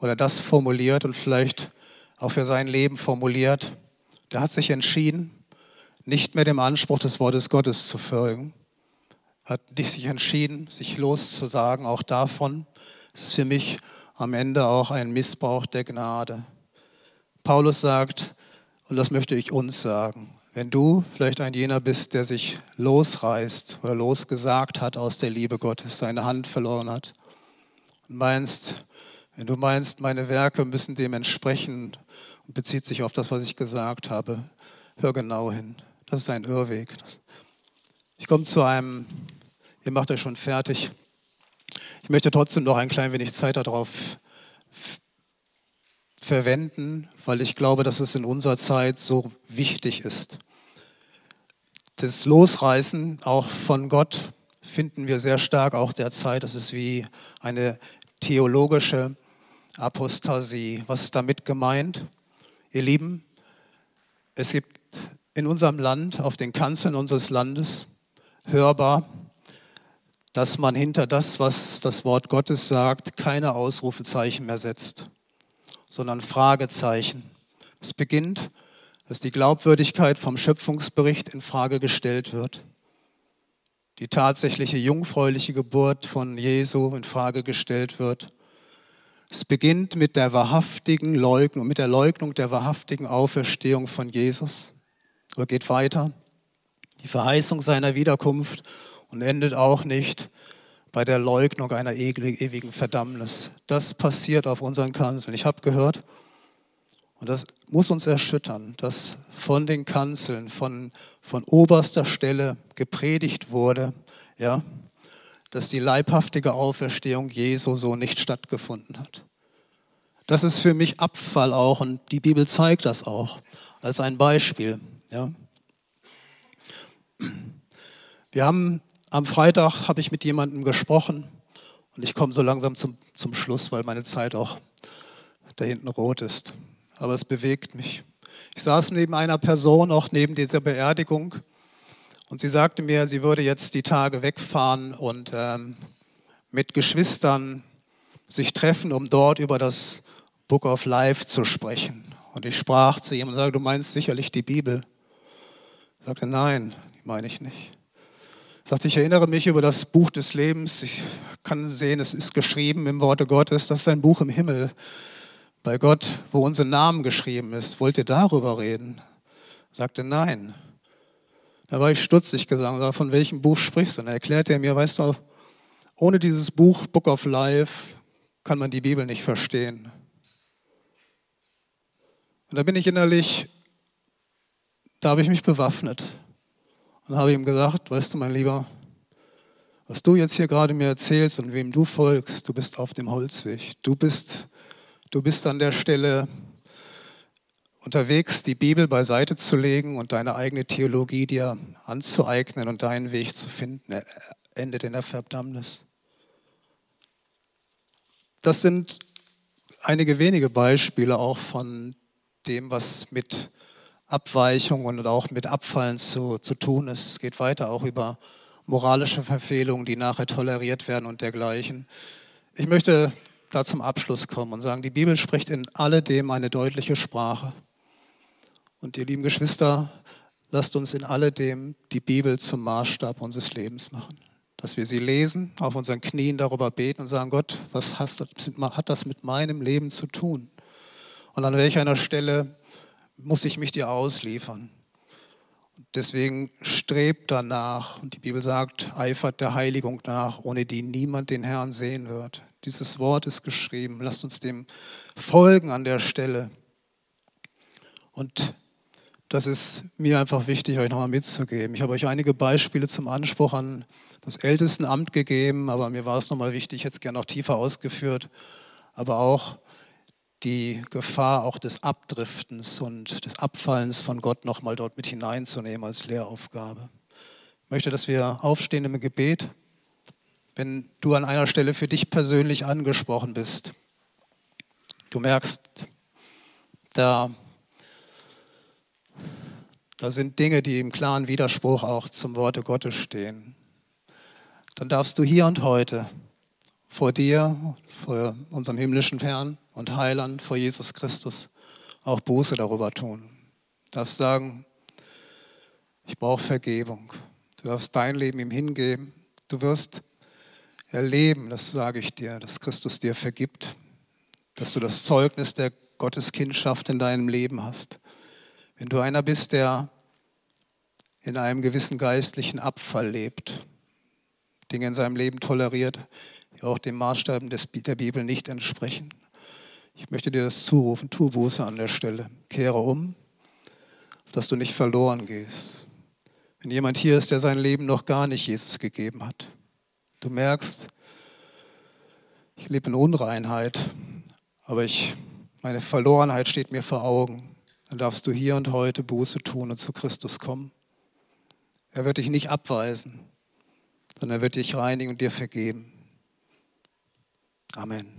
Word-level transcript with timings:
oder 0.01 0.17
das 0.17 0.39
formuliert 0.39 1.05
und 1.05 1.15
vielleicht 1.15 1.69
auch 2.17 2.29
für 2.29 2.45
sein 2.45 2.67
Leben 2.67 2.97
formuliert. 2.97 3.75
Der 4.31 4.41
hat 4.41 4.51
sich 4.51 4.69
entschieden, 4.69 5.43
nicht 6.05 6.35
mehr 6.35 6.43
dem 6.43 6.59
Anspruch 6.59 6.99
des 6.99 7.19
Wortes 7.19 7.49
Gottes 7.49 7.87
zu 7.87 7.97
folgen, 7.97 8.53
hat 9.43 9.61
sich 9.77 10.05
entschieden, 10.05 10.67
sich 10.67 10.97
loszusagen, 10.97 11.85
auch 11.85 12.03
davon. 12.03 12.65
Es 13.13 13.23
ist 13.23 13.35
für 13.35 13.45
mich 13.45 13.77
am 14.15 14.33
Ende 14.33 14.65
auch 14.65 14.91
ein 14.91 15.11
Missbrauch 15.11 15.65
der 15.65 15.83
Gnade. 15.83 16.43
Paulus 17.43 17.81
sagt, 17.81 18.33
und 18.89 18.95
das 18.97 19.11
möchte 19.11 19.35
ich 19.35 19.51
uns 19.51 19.81
sagen, 19.81 20.35
wenn 20.53 20.69
du 20.69 21.03
vielleicht 21.13 21.41
ein 21.41 21.53
jener 21.53 21.81
bist, 21.81 22.13
der 22.13 22.23
sich 22.23 22.57
losreißt 22.77 23.79
oder 23.83 23.93
losgesagt 23.93 24.79
hat 24.79 24.95
aus 24.95 25.17
der 25.17 25.29
Liebe 25.29 25.59
Gottes, 25.59 25.97
seine 25.97 26.23
Hand 26.23 26.47
verloren 26.47 26.89
hat, 26.89 27.13
und 28.07 28.17
meinst, 28.17 28.85
wenn 29.35 29.47
du 29.47 29.55
meinst, 29.55 29.99
meine 29.99 30.29
Werke 30.29 30.65
müssen 30.65 30.95
dem 30.95 31.13
entsprechen, 31.13 31.97
und 32.47 32.53
bezieht 32.53 32.85
sich 32.85 33.03
auf 33.03 33.13
das, 33.13 33.31
was 33.31 33.43
ich 33.43 33.55
gesagt 33.55 34.09
habe. 34.09 34.43
Hör 34.97 35.13
genau 35.13 35.51
hin. 35.51 35.75
Das 36.05 36.21
ist 36.21 36.29
ein 36.29 36.43
Irrweg. 36.43 36.89
Ich 38.17 38.27
komme 38.27 38.43
zu 38.43 38.61
einem, 38.61 39.05
ihr 39.83 39.91
macht 39.91 40.11
euch 40.11 40.21
schon 40.21 40.35
fertig. 40.35 40.91
Ich 42.03 42.09
möchte 42.09 42.31
trotzdem 42.31 42.63
noch 42.63 42.77
ein 42.77 42.87
klein 42.87 43.11
wenig 43.11 43.33
Zeit 43.33 43.57
darauf 43.57 44.19
verwenden, 46.21 47.09
weil 47.25 47.41
ich 47.41 47.55
glaube, 47.55 47.83
dass 47.83 47.99
es 47.99 48.15
in 48.15 48.25
unserer 48.25 48.57
Zeit 48.57 48.99
so 48.99 49.31
wichtig 49.47 50.01
ist. 50.01 50.39
Das 51.97 52.25
Losreißen 52.25 53.19
auch 53.23 53.49
von 53.49 53.89
Gott 53.89 54.33
finden 54.61 55.07
wir 55.07 55.19
sehr 55.19 55.37
stark 55.37 55.73
auch 55.73 55.93
derzeit. 55.93 56.43
Das 56.43 56.55
ist 56.55 56.73
wie 56.73 57.05
eine 57.41 57.79
theologische 58.19 59.15
Apostasie. 59.77 60.83
Was 60.87 61.03
ist 61.03 61.15
damit 61.15 61.43
gemeint? 61.43 62.05
Ihr 62.71 62.81
Lieben, 62.81 63.25
es 64.35 64.53
gibt 64.53 64.79
in 65.33 65.47
unserem 65.47 65.79
Land, 65.79 66.21
auf 66.21 66.37
den 66.37 66.53
Kanzeln 66.53 66.95
unseres 66.95 67.29
Landes, 67.29 67.87
hörbar, 68.45 69.09
dass 70.31 70.57
man 70.57 70.75
hinter 70.75 71.07
das, 71.07 71.39
was 71.39 71.81
das 71.81 72.05
Wort 72.05 72.29
Gottes 72.29 72.67
sagt, 72.67 73.17
keine 73.17 73.53
Ausrufezeichen 73.53 74.45
mehr 74.45 74.57
setzt, 74.57 75.09
sondern 75.89 76.21
Fragezeichen. 76.21 77.23
Es 77.81 77.93
beginnt, 77.93 78.51
dass 79.07 79.19
die 79.19 79.31
Glaubwürdigkeit 79.31 80.17
vom 80.17 80.37
Schöpfungsbericht 80.37 81.29
in 81.29 81.41
Frage 81.41 81.79
gestellt 81.79 82.33
wird, 82.33 82.63
die 83.99 84.07
tatsächliche 84.07 84.77
jungfräuliche 84.77 85.53
Geburt 85.53 86.05
von 86.05 86.37
Jesu 86.37 86.95
in 86.95 87.03
Frage 87.03 87.43
gestellt 87.43 87.99
wird 87.99 88.34
es 89.29 89.45
beginnt 89.45 89.95
mit 89.95 90.15
der 90.15 90.33
wahrhaftigen 90.33 91.15
Leugnung, 91.15 91.67
mit 91.67 91.77
der 91.77 91.87
Leugnung 91.87 92.33
der 92.33 92.51
wahrhaftigen 92.51 93.07
Auferstehung 93.07 93.87
von 93.87 94.09
Jesus. 94.09 94.73
Oder 95.35 95.45
geht 95.45 95.69
weiter. 95.69 96.11
Die 97.03 97.07
Verheißung 97.07 97.61
seiner 97.61 97.95
Wiederkunft 97.95 98.63
und 99.09 99.21
endet 99.21 99.53
auch 99.53 99.83
nicht 99.83 100.29
bei 100.91 101.03
der 101.03 101.19
Leugnung 101.19 101.71
einer 101.71 101.93
ewigen 101.93 102.71
Verdammnis. 102.71 103.51
Das 103.67 103.93
passiert 103.93 104.47
auf 104.47 104.61
unseren 104.61 104.93
Kanzeln. 104.93 105.33
Ich 105.33 105.45
habe 105.45 105.61
gehört, 105.61 106.03
und 107.19 107.29
das 107.29 107.45
muss 107.69 107.91
uns 107.91 108.07
erschüttern, 108.07 108.75
dass 108.77 109.17
von 109.31 109.65
den 109.65 109.83
Kanzeln, 109.83 110.49
von, 110.49 110.91
von 111.21 111.43
oberster 111.45 112.05
Stelle 112.05 112.57
gepredigt 112.75 113.51
wurde, 113.51 113.93
ja, 114.37 114.63
dass 115.55 115.69
die 115.69 115.79
leibhaftige 115.79 116.53
Auferstehung 116.53 117.29
Jesu 117.29 117.77
so 117.77 117.95
nicht 117.95 118.19
stattgefunden 118.19 118.99
hat. 118.99 119.23
Das 120.27 120.43
ist 120.43 120.59
für 120.59 120.73
mich 120.73 120.99
Abfall 120.99 121.53
auch 121.53 121.79
und 121.79 122.01
die 122.11 122.19
Bibel 122.19 122.45
zeigt 122.45 122.83
das 122.83 123.07
auch 123.07 123.39
als 123.79 124.01
ein 124.01 124.17
Beispiel. 124.17 124.81
Ja. 125.11 125.31
Wir 128.33 128.45
haben 128.45 128.81
am 129.11 129.25
Freitag 129.25 129.87
habe 129.87 130.01
ich 130.01 130.11
mit 130.11 130.25
jemandem 130.25 130.65
gesprochen 130.65 131.31
und 131.95 132.03
ich 132.03 132.15
komme 132.15 132.33
so 132.33 132.41
langsam 132.41 132.75
zum, 132.75 132.97
zum 133.13 133.33
Schluss, 133.33 133.71
weil 133.71 133.83
meine 133.83 134.03
Zeit 134.03 134.35
auch 134.35 134.59
da 135.55 135.63
hinten 135.63 135.87
rot 135.87 136.21
ist. 136.21 136.53
Aber 136.97 137.13
es 137.13 137.23
bewegt 137.23 137.75
mich. 137.75 138.03
Ich 138.57 138.63
saß 138.63 138.91
neben 138.91 139.13
einer 139.13 139.37
Person, 139.37 139.89
auch 139.89 140.11
neben 140.11 140.35
dieser 140.35 140.59
Beerdigung, 140.59 141.35
und 142.29 142.39
sie 142.39 142.49
sagte 142.49 142.81
mir, 142.81 143.07
sie 143.07 143.21
würde 143.21 143.41
jetzt 143.41 143.73
die 143.75 143.83
Tage 143.83 144.21
wegfahren 144.21 144.93
und 144.93 145.31
ähm, 145.33 145.77
mit 146.51 146.73
Geschwistern 146.73 147.63
sich 148.27 148.53
treffen, 148.53 148.91
um 148.91 149.09
dort 149.09 149.39
über 149.39 149.59
das 149.59 150.01
Book 150.47 150.65
of 150.65 150.85
Life 150.85 151.27
zu 151.27 151.43
sprechen. 151.43 152.15
Und 152.33 152.45
ich 152.45 152.57
sprach 152.57 152.99
zu 152.99 153.15
ihm 153.15 153.29
und 153.29 153.35
sagte, 153.35 153.53
du 153.53 153.59
meinst 153.59 153.93
sicherlich 153.93 154.31
die 154.31 154.41
Bibel. 154.41 154.83
Er 155.99 156.05
sagte, 156.07 156.25
nein, 156.25 156.75
die 156.95 157.01
meine 157.07 157.27
ich 157.27 157.41
nicht. 157.41 157.71
Er 158.65 158.69
sagte, 158.69 158.87
ich 158.87 158.97
erinnere 158.97 159.27
mich 159.27 159.47
über 159.47 159.61
das 159.61 159.85
Buch 159.85 160.09
des 160.09 160.33
Lebens. 160.33 160.81
Ich 160.81 161.03
kann 161.43 161.69
sehen, 161.69 161.99
es 161.99 162.13
ist 162.13 162.33
geschrieben 162.33 162.87
im 162.87 162.99
Worte 162.99 163.25
Gottes. 163.25 163.67
Das 163.67 163.81
ist 163.81 163.87
ein 163.87 164.01
Buch 164.01 164.21
im 164.21 164.29
Himmel 164.29 164.71
bei 165.61 165.77
Gott, 165.77 166.19
wo 166.31 166.45
unser 166.45 166.65
Name 166.65 167.03
geschrieben 167.03 167.53
ist. 167.53 167.79
Wollt 167.79 167.97
ihr 167.97 168.05
darüber 168.05 168.57
reden? 168.57 168.99
Sagte 169.71 170.03
nein. 170.03 170.55
Da 171.67 171.79
war 171.79 171.91
ich 171.91 172.03
stutzig 172.03 172.47
gesagt, 172.47 172.95
von 172.95 173.11
welchem 173.11 173.41
Buch 173.41 173.57
sprichst 173.57 173.97
du? 173.97 174.01
Und 174.01 174.07
er 174.07 174.13
erklärte 174.13 174.53
er 174.53 174.59
mir, 174.59 174.75
weißt 174.75 174.99
du, 174.99 175.15
ohne 175.95 176.19
dieses 176.19 176.51
Buch 176.51 176.85
Book 176.87 177.07
of 177.07 177.25
Life 177.25 177.95
kann 178.43 178.59
man 178.59 178.69
die 178.69 178.81
Bibel 178.81 179.05
nicht 179.05 179.23
verstehen. 179.23 179.91
Und 182.51 182.57
da 182.57 182.63
bin 182.63 182.75
ich 182.75 182.85
innerlich, 182.85 183.49
da 184.99 185.09
habe 185.09 185.21
ich 185.21 185.29
mich 185.29 185.41
bewaffnet 185.41 186.03
und 187.07 187.15
habe 187.15 187.33
ihm 187.33 187.45
gesagt, 187.45 187.89
weißt 187.89 188.13
du, 188.13 188.17
mein 188.19 188.33
Lieber, 188.33 188.67
was 189.87 190.03
du 190.03 190.15
jetzt 190.15 190.35
hier 190.35 190.47
gerade 190.47 190.73
mir 190.73 190.87
erzählst 190.87 191.39
und 191.39 191.53
wem 191.53 191.71
du 191.71 191.85
folgst, 191.85 192.47
du 192.47 192.53
bist 192.53 192.77
auf 192.77 192.93
dem 192.93 193.09
Holzweg. 193.09 193.73
Du 193.81 193.95
bist, 193.95 194.47
du 195.11 195.21
bist 195.21 195.45
an 195.47 195.59
der 195.59 195.71
Stelle 195.71 196.27
unterwegs, 197.85 198.41
die 198.43 198.55
Bibel 198.55 198.87
beiseite 198.87 199.35
zu 199.35 199.55
legen 199.55 199.97
und 199.97 200.11
deine 200.11 200.35
eigene 200.35 200.65
Theologie 200.65 201.27
dir 201.27 201.57
anzueignen 201.85 202.67
und 202.67 202.81
deinen 202.81 203.11
Weg 203.11 203.35
zu 203.35 203.47
finden. 203.47 203.91
Er 203.93 204.03
endet 204.55 204.83
in 204.83 204.93
der 204.93 205.03
Verdammnis. 205.03 205.85
Das 208.41 208.61
sind 208.61 208.99
einige 209.81 210.19
wenige 210.19 210.49
Beispiele 210.49 211.17
auch 211.17 211.37
von 211.37 211.95
dem, 212.47 212.71
was 212.71 213.11
mit 213.11 213.51
Abweichungen 214.07 214.99
und 214.99 215.07
auch 215.07 215.29
mit 215.31 215.47
Abfallen 215.47 215.97
zu, 215.97 216.37
zu 216.39 216.55
tun 216.55 216.87
ist. 216.87 217.07
Es 217.07 217.19
geht 217.19 217.39
weiter 217.39 217.69
auch 217.69 217.83
über 217.83 218.17
moralische 218.65 219.23
Verfehlungen, 219.23 219.85
die 219.85 219.95
nachher 219.95 220.25
toleriert 220.25 220.87
werden 220.87 221.05
und 221.05 221.21
dergleichen. 221.21 221.87
Ich 222.55 222.67
möchte 222.67 223.11
da 223.51 223.63
zum 223.63 223.81
Abschluss 223.81 224.27
kommen 224.27 224.53
und 224.53 224.61
sagen, 224.61 224.81
die 224.81 224.89
Bibel 224.89 225.17
spricht 225.17 225.49
in 225.49 225.67
alledem 225.75 226.31
eine 226.31 226.49
deutliche 226.49 226.95
Sprache. 226.95 227.53
Und 228.85 228.97
ihr 228.97 229.05
lieben 229.07 229.23
Geschwister, 229.23 229.89
lasst 230.51 230.75
uns 230.75 230.93
in 230.93 231.03
alledem 231.03 231.73
die 231.91 231.99
Bibel 231.99 232.37
zum 232.37 232.61
Maßstab 232.61 233.19
unseres 233.19 233.55
Lebens 233.55 233.91
machen. 233.91 234.13
Dass 234.57 234.77
wir 234.77 234.85
sie 234.85 234.99
lesen, 234.99 235.53
auf 235.59 235.73
unseren 235.73 236.01
Knien 236.01 236.37
darüber 236.37 236.69
beten 236.69 237.01
und 237.01 237.07
sagen, 237.07 237.31
Gott, 237.31 237.57
was 237.71 237.97
hat 237.99 238.89
das 238.89 239.05
mit 239.07 239.23
meinem 239.23 239.61
Leben 239.63 239.89
zu 239.89 240.05
tun? 240.05 240.51
Und 241.33 241.45
an 241.45 241.57
welcher 241.57 241.95
Stelle 241.95 242.57
muss 243.17 243.43
ich 243.43 243.57
mich 243.57 243.71
dir 243.71 243.89
ausliefern? 243.89 244.69
Deswegen 245.95 246.51
strebt 246.61 247.31
danach, 247.31 248.03
und 248.03 248.13
die 248.13 248.19
Bibel 248.19 248.43
sagt, 248.43 248.95
eifert 248.95 249.41
der 249.41 249.55
Heiligung 249.55 249.99
nach, 250.05 250.41
ohne 250.43 250.63
die 250.63 250.83
niemand 250.83 251.31
den 251.31 251.43
Herrn 251.43 251.71
sehen 251.71 252.07
wird. 252.07 252.43
Dieses 252.65 252.99
Wort 252.99 253.25
ist 253.25 253.41
geschrieben. 253.41 253.99
Lasst 253.99 254.23
uns 254.23 254.39
dem 254.39 254.67
folgen 255.15 255.71
an 255.71 255.85
der 255.85 255.97
Stelle. 255.97 256.51
Und 258.11 258.53
das 259.35 259.47
ist 259.47 259.83
mir 259.97 260.17
einfach 260.17 260.47
wichtig, 260.47 260.79
euch 260.79 260.89
nochmal 260.89 261.09
mitzugeben. 261.09 261.75
Ich 261.75 261.81
habe 261.81 261.91
euch 261.91 262.07
einige 262.07 262.33
Beispiele 262.33 262.87
zum 262.87 263.09
Anspruch 263.09 263.53
an 263.53 263.83
das 264.21 264.37
Ältestenamt 264.37 265.11
gegeben, 265.11 265.69
aber 265.69 265.89
mir 265.89 266.05
war 266.05 266.17
es 266.17 266.29
nochmal 266.29 266.53
wichtig, 266.53 266.83
jetzt 266.83 267.01
gerne 267.01 267.17
noch 267.17 267.25
tiefer 267.25 267.57
ausgeführt, 267.57 268.29
aber 268.93 269.19
auch 269.19 269.57
die 270.43 270.81
Gefahr 270.89 271.43
auch 271.43 271.57
des 271.57 271.83
Abdriftens 271.83 272.79
und 272.79 273.25
des 273.25 273.37
Abfallens 273.37 273.99
von 273.99 274.21
Gott 274.21 274.45
nochmal 274.45 274.77
dort 274.77 274.95
mit 274.95 275.05
hineinzunehmen 275.05 275.83
als 275.83 276.05
Lehraufgabe. 276.05 276.89
Ich 277.65 277.71
möchte, 277.71 277.89
dass 277.89 278.07
wir 278.07 278.39
aufstehen 278.41 278.85
im 278.85 278.97
Gebet, 279.01 279.49
wenn 280.55 280.87
du 281.01 281.13
an 281.13 281.25
einer 281.25 281.45
Stelle 281.45 281.73
für 281.73 281.89
dich 281.89 282.09
persönlich 282.09 282.65
angesprochen 282.65 283.33
bist. 283.33 283.73
Du 285.09 285.19
merkst, 285.19 285.87
da, 286.93 287.29
da 289.97 290.11
sind 290.11 290.39
Dinge, 290.39 290.61
die 290.61 290.79
im 290.79 290.91
klaren 290.91 291.27
Widerspruch 291.27 291.83
auch 291.83 292.09
zum 292.09 292.35
Worte 292.35 292.61
Gottes 292.61 292.95
stehen. 292.95 293.55
Dann 294.75 294.89
darfst 294.89 295.17
du 295.17 295.23
hier 295.23 295.45
und 295.45 295.61
heute 295.61 296.09
vor 296.87 297.13
dir, 297.13 297.75
vor 297.87 298.35
unserem 298.49 298.77
himmlischen 298.77 299.19
Herrn 299.19 299.57
und 299.73 299.95
Heiland, 299.95 300.41
vor 300.41 300.57
Jesus 300.57 300.93
Christus, 300.93 301.49
auch 302.03 302.19
Buße 302.19 302.55
darüber 302.55 302.91
tun. 302.91 303.23
Du 303.85 303.91
darfst 303.91 304.17
sagen, 304.17 304.65
ich 306.05 306.17
brauche 306.17 306.43
Vergebung. 306.43 307.13
Du 307.61 307.69
darfst 307.69 307.95
dein 307.95 308.15
Leben 308.15 308.39
ihm 308.39 308.51
hingeben. 308.51 309.13
Du 309.47 309.61
wirst 309.61 310.01
erleben, 310.89 311.49
das 311.49 311.71
sage 311.71 311.99
ich 311.99 312.13
dir, 312.13 312.39
dass 312.39 312.59
Christus 312.59 312.99
dir 312.99 313.15
vergibt, 313.15 313.75
dass 314.55 314.73
du 314.73 314.79
das 314.79 315.03
Zeugnis 315.03 315.53
der 315.53 315.71
Gotteskindschaft 315.97 316.89
in 316.89 316.99
deinem 316.99 317.27
Leben 317.29 317.63
hast. 317.63 317.99
Wenn 318.77 318.89
du 318.89 318.99
einer 318.99 319.23
bist, 319.23 319.53
der 319.53 319.89
in 321.21 321.37
einem 321.37 321.61
gewissen 321.61 321.97
geistlichen 321.97 322.59
Abfall 322.59 323.09
lebt, 323.09 323.65
Dinge 324.71 324.87
in 324.87 324.93
seinem 324.93 325.15
Leben 325.15 325.39
toleriert, 325.39 325.99
die 326.51 326.63
auch 326.63 326.77
den 326.77 326.95
Maßstäben 326.95 327.49
der 327.49 327.95
Bibel 327.95 328.23
nicht 328.23 328.49
entsprechen. 328.49 329.09
Ich 329.93 330.11
möchte 330.11 330.29
dir 330.29 330.43
das 330.43 330.65
zurufen, 330.65 331.09
tu 331.09 331.29
Buße 331.29 331.65
an 331.65 331.77
der 331.77 331.87
Stelle. 331.87 332.29
Kehre 332.49 332.77
um, 332.77 333.15
dass 334.33 334.49
du 334.49 334.57
nicht 334.57 334.73
verloren 334.73 335.25
gehst. 335.25 335.87
Wenn 336.59 336.71
jemand 336.71 336.97
hier 336.97 337.17
ist, 337.17 337.31
der 337.31 337.39
sein 337.39 337.57
Leben 337.57 337.85
noch 337.85 338.05
gar 338.05 338.27
nicht 338.27 338.45
Jesus 338.47 338.77
gegeben 338.79 339.25
hat, 339.25 339.49
du 340.19 340.29
merkst, 340.29 340.87
ich 342.57 342.67
lebe 342.67 342.89
in 342.89 342.95
Unreinheit, 342.95 343.79
aber 344.63 344.83
ich, 344.83 345.15
meine 345.61 345.79
Verlorenheit 345.79 346.49
steht 346.49 346.71
mir 346.71 346.83
vor 346.83 347.03
Augen, 347.03 347.54
dann 347.89 347.97
darfst 347.97 348.25
du 348.27 348.31
hier 348.31 348.55
und 348.55 348.71
heute 348.71 349.03
Buße 349.03 349.39
tun 349.39 349.71
und 349.71 349.77
zu 349.77 349.93
Christus 349.93 350.39
kommen. 350.39 350.71
Er 351.91 352.05
wird 352.05 352.17
dich 352.17 352.29
nicht 352.29 352.49
abweisen, 352.49 353.19
sondern 354.19 354.39
er 354.39 354.41
wird 354.41 354.55
dich 354.55 354.75
reinigen 354.75 355.11
und 355.11 355.21
dir 355.21 355.31
vergeben. 355.31 355.91
Amen. 357.75 358.15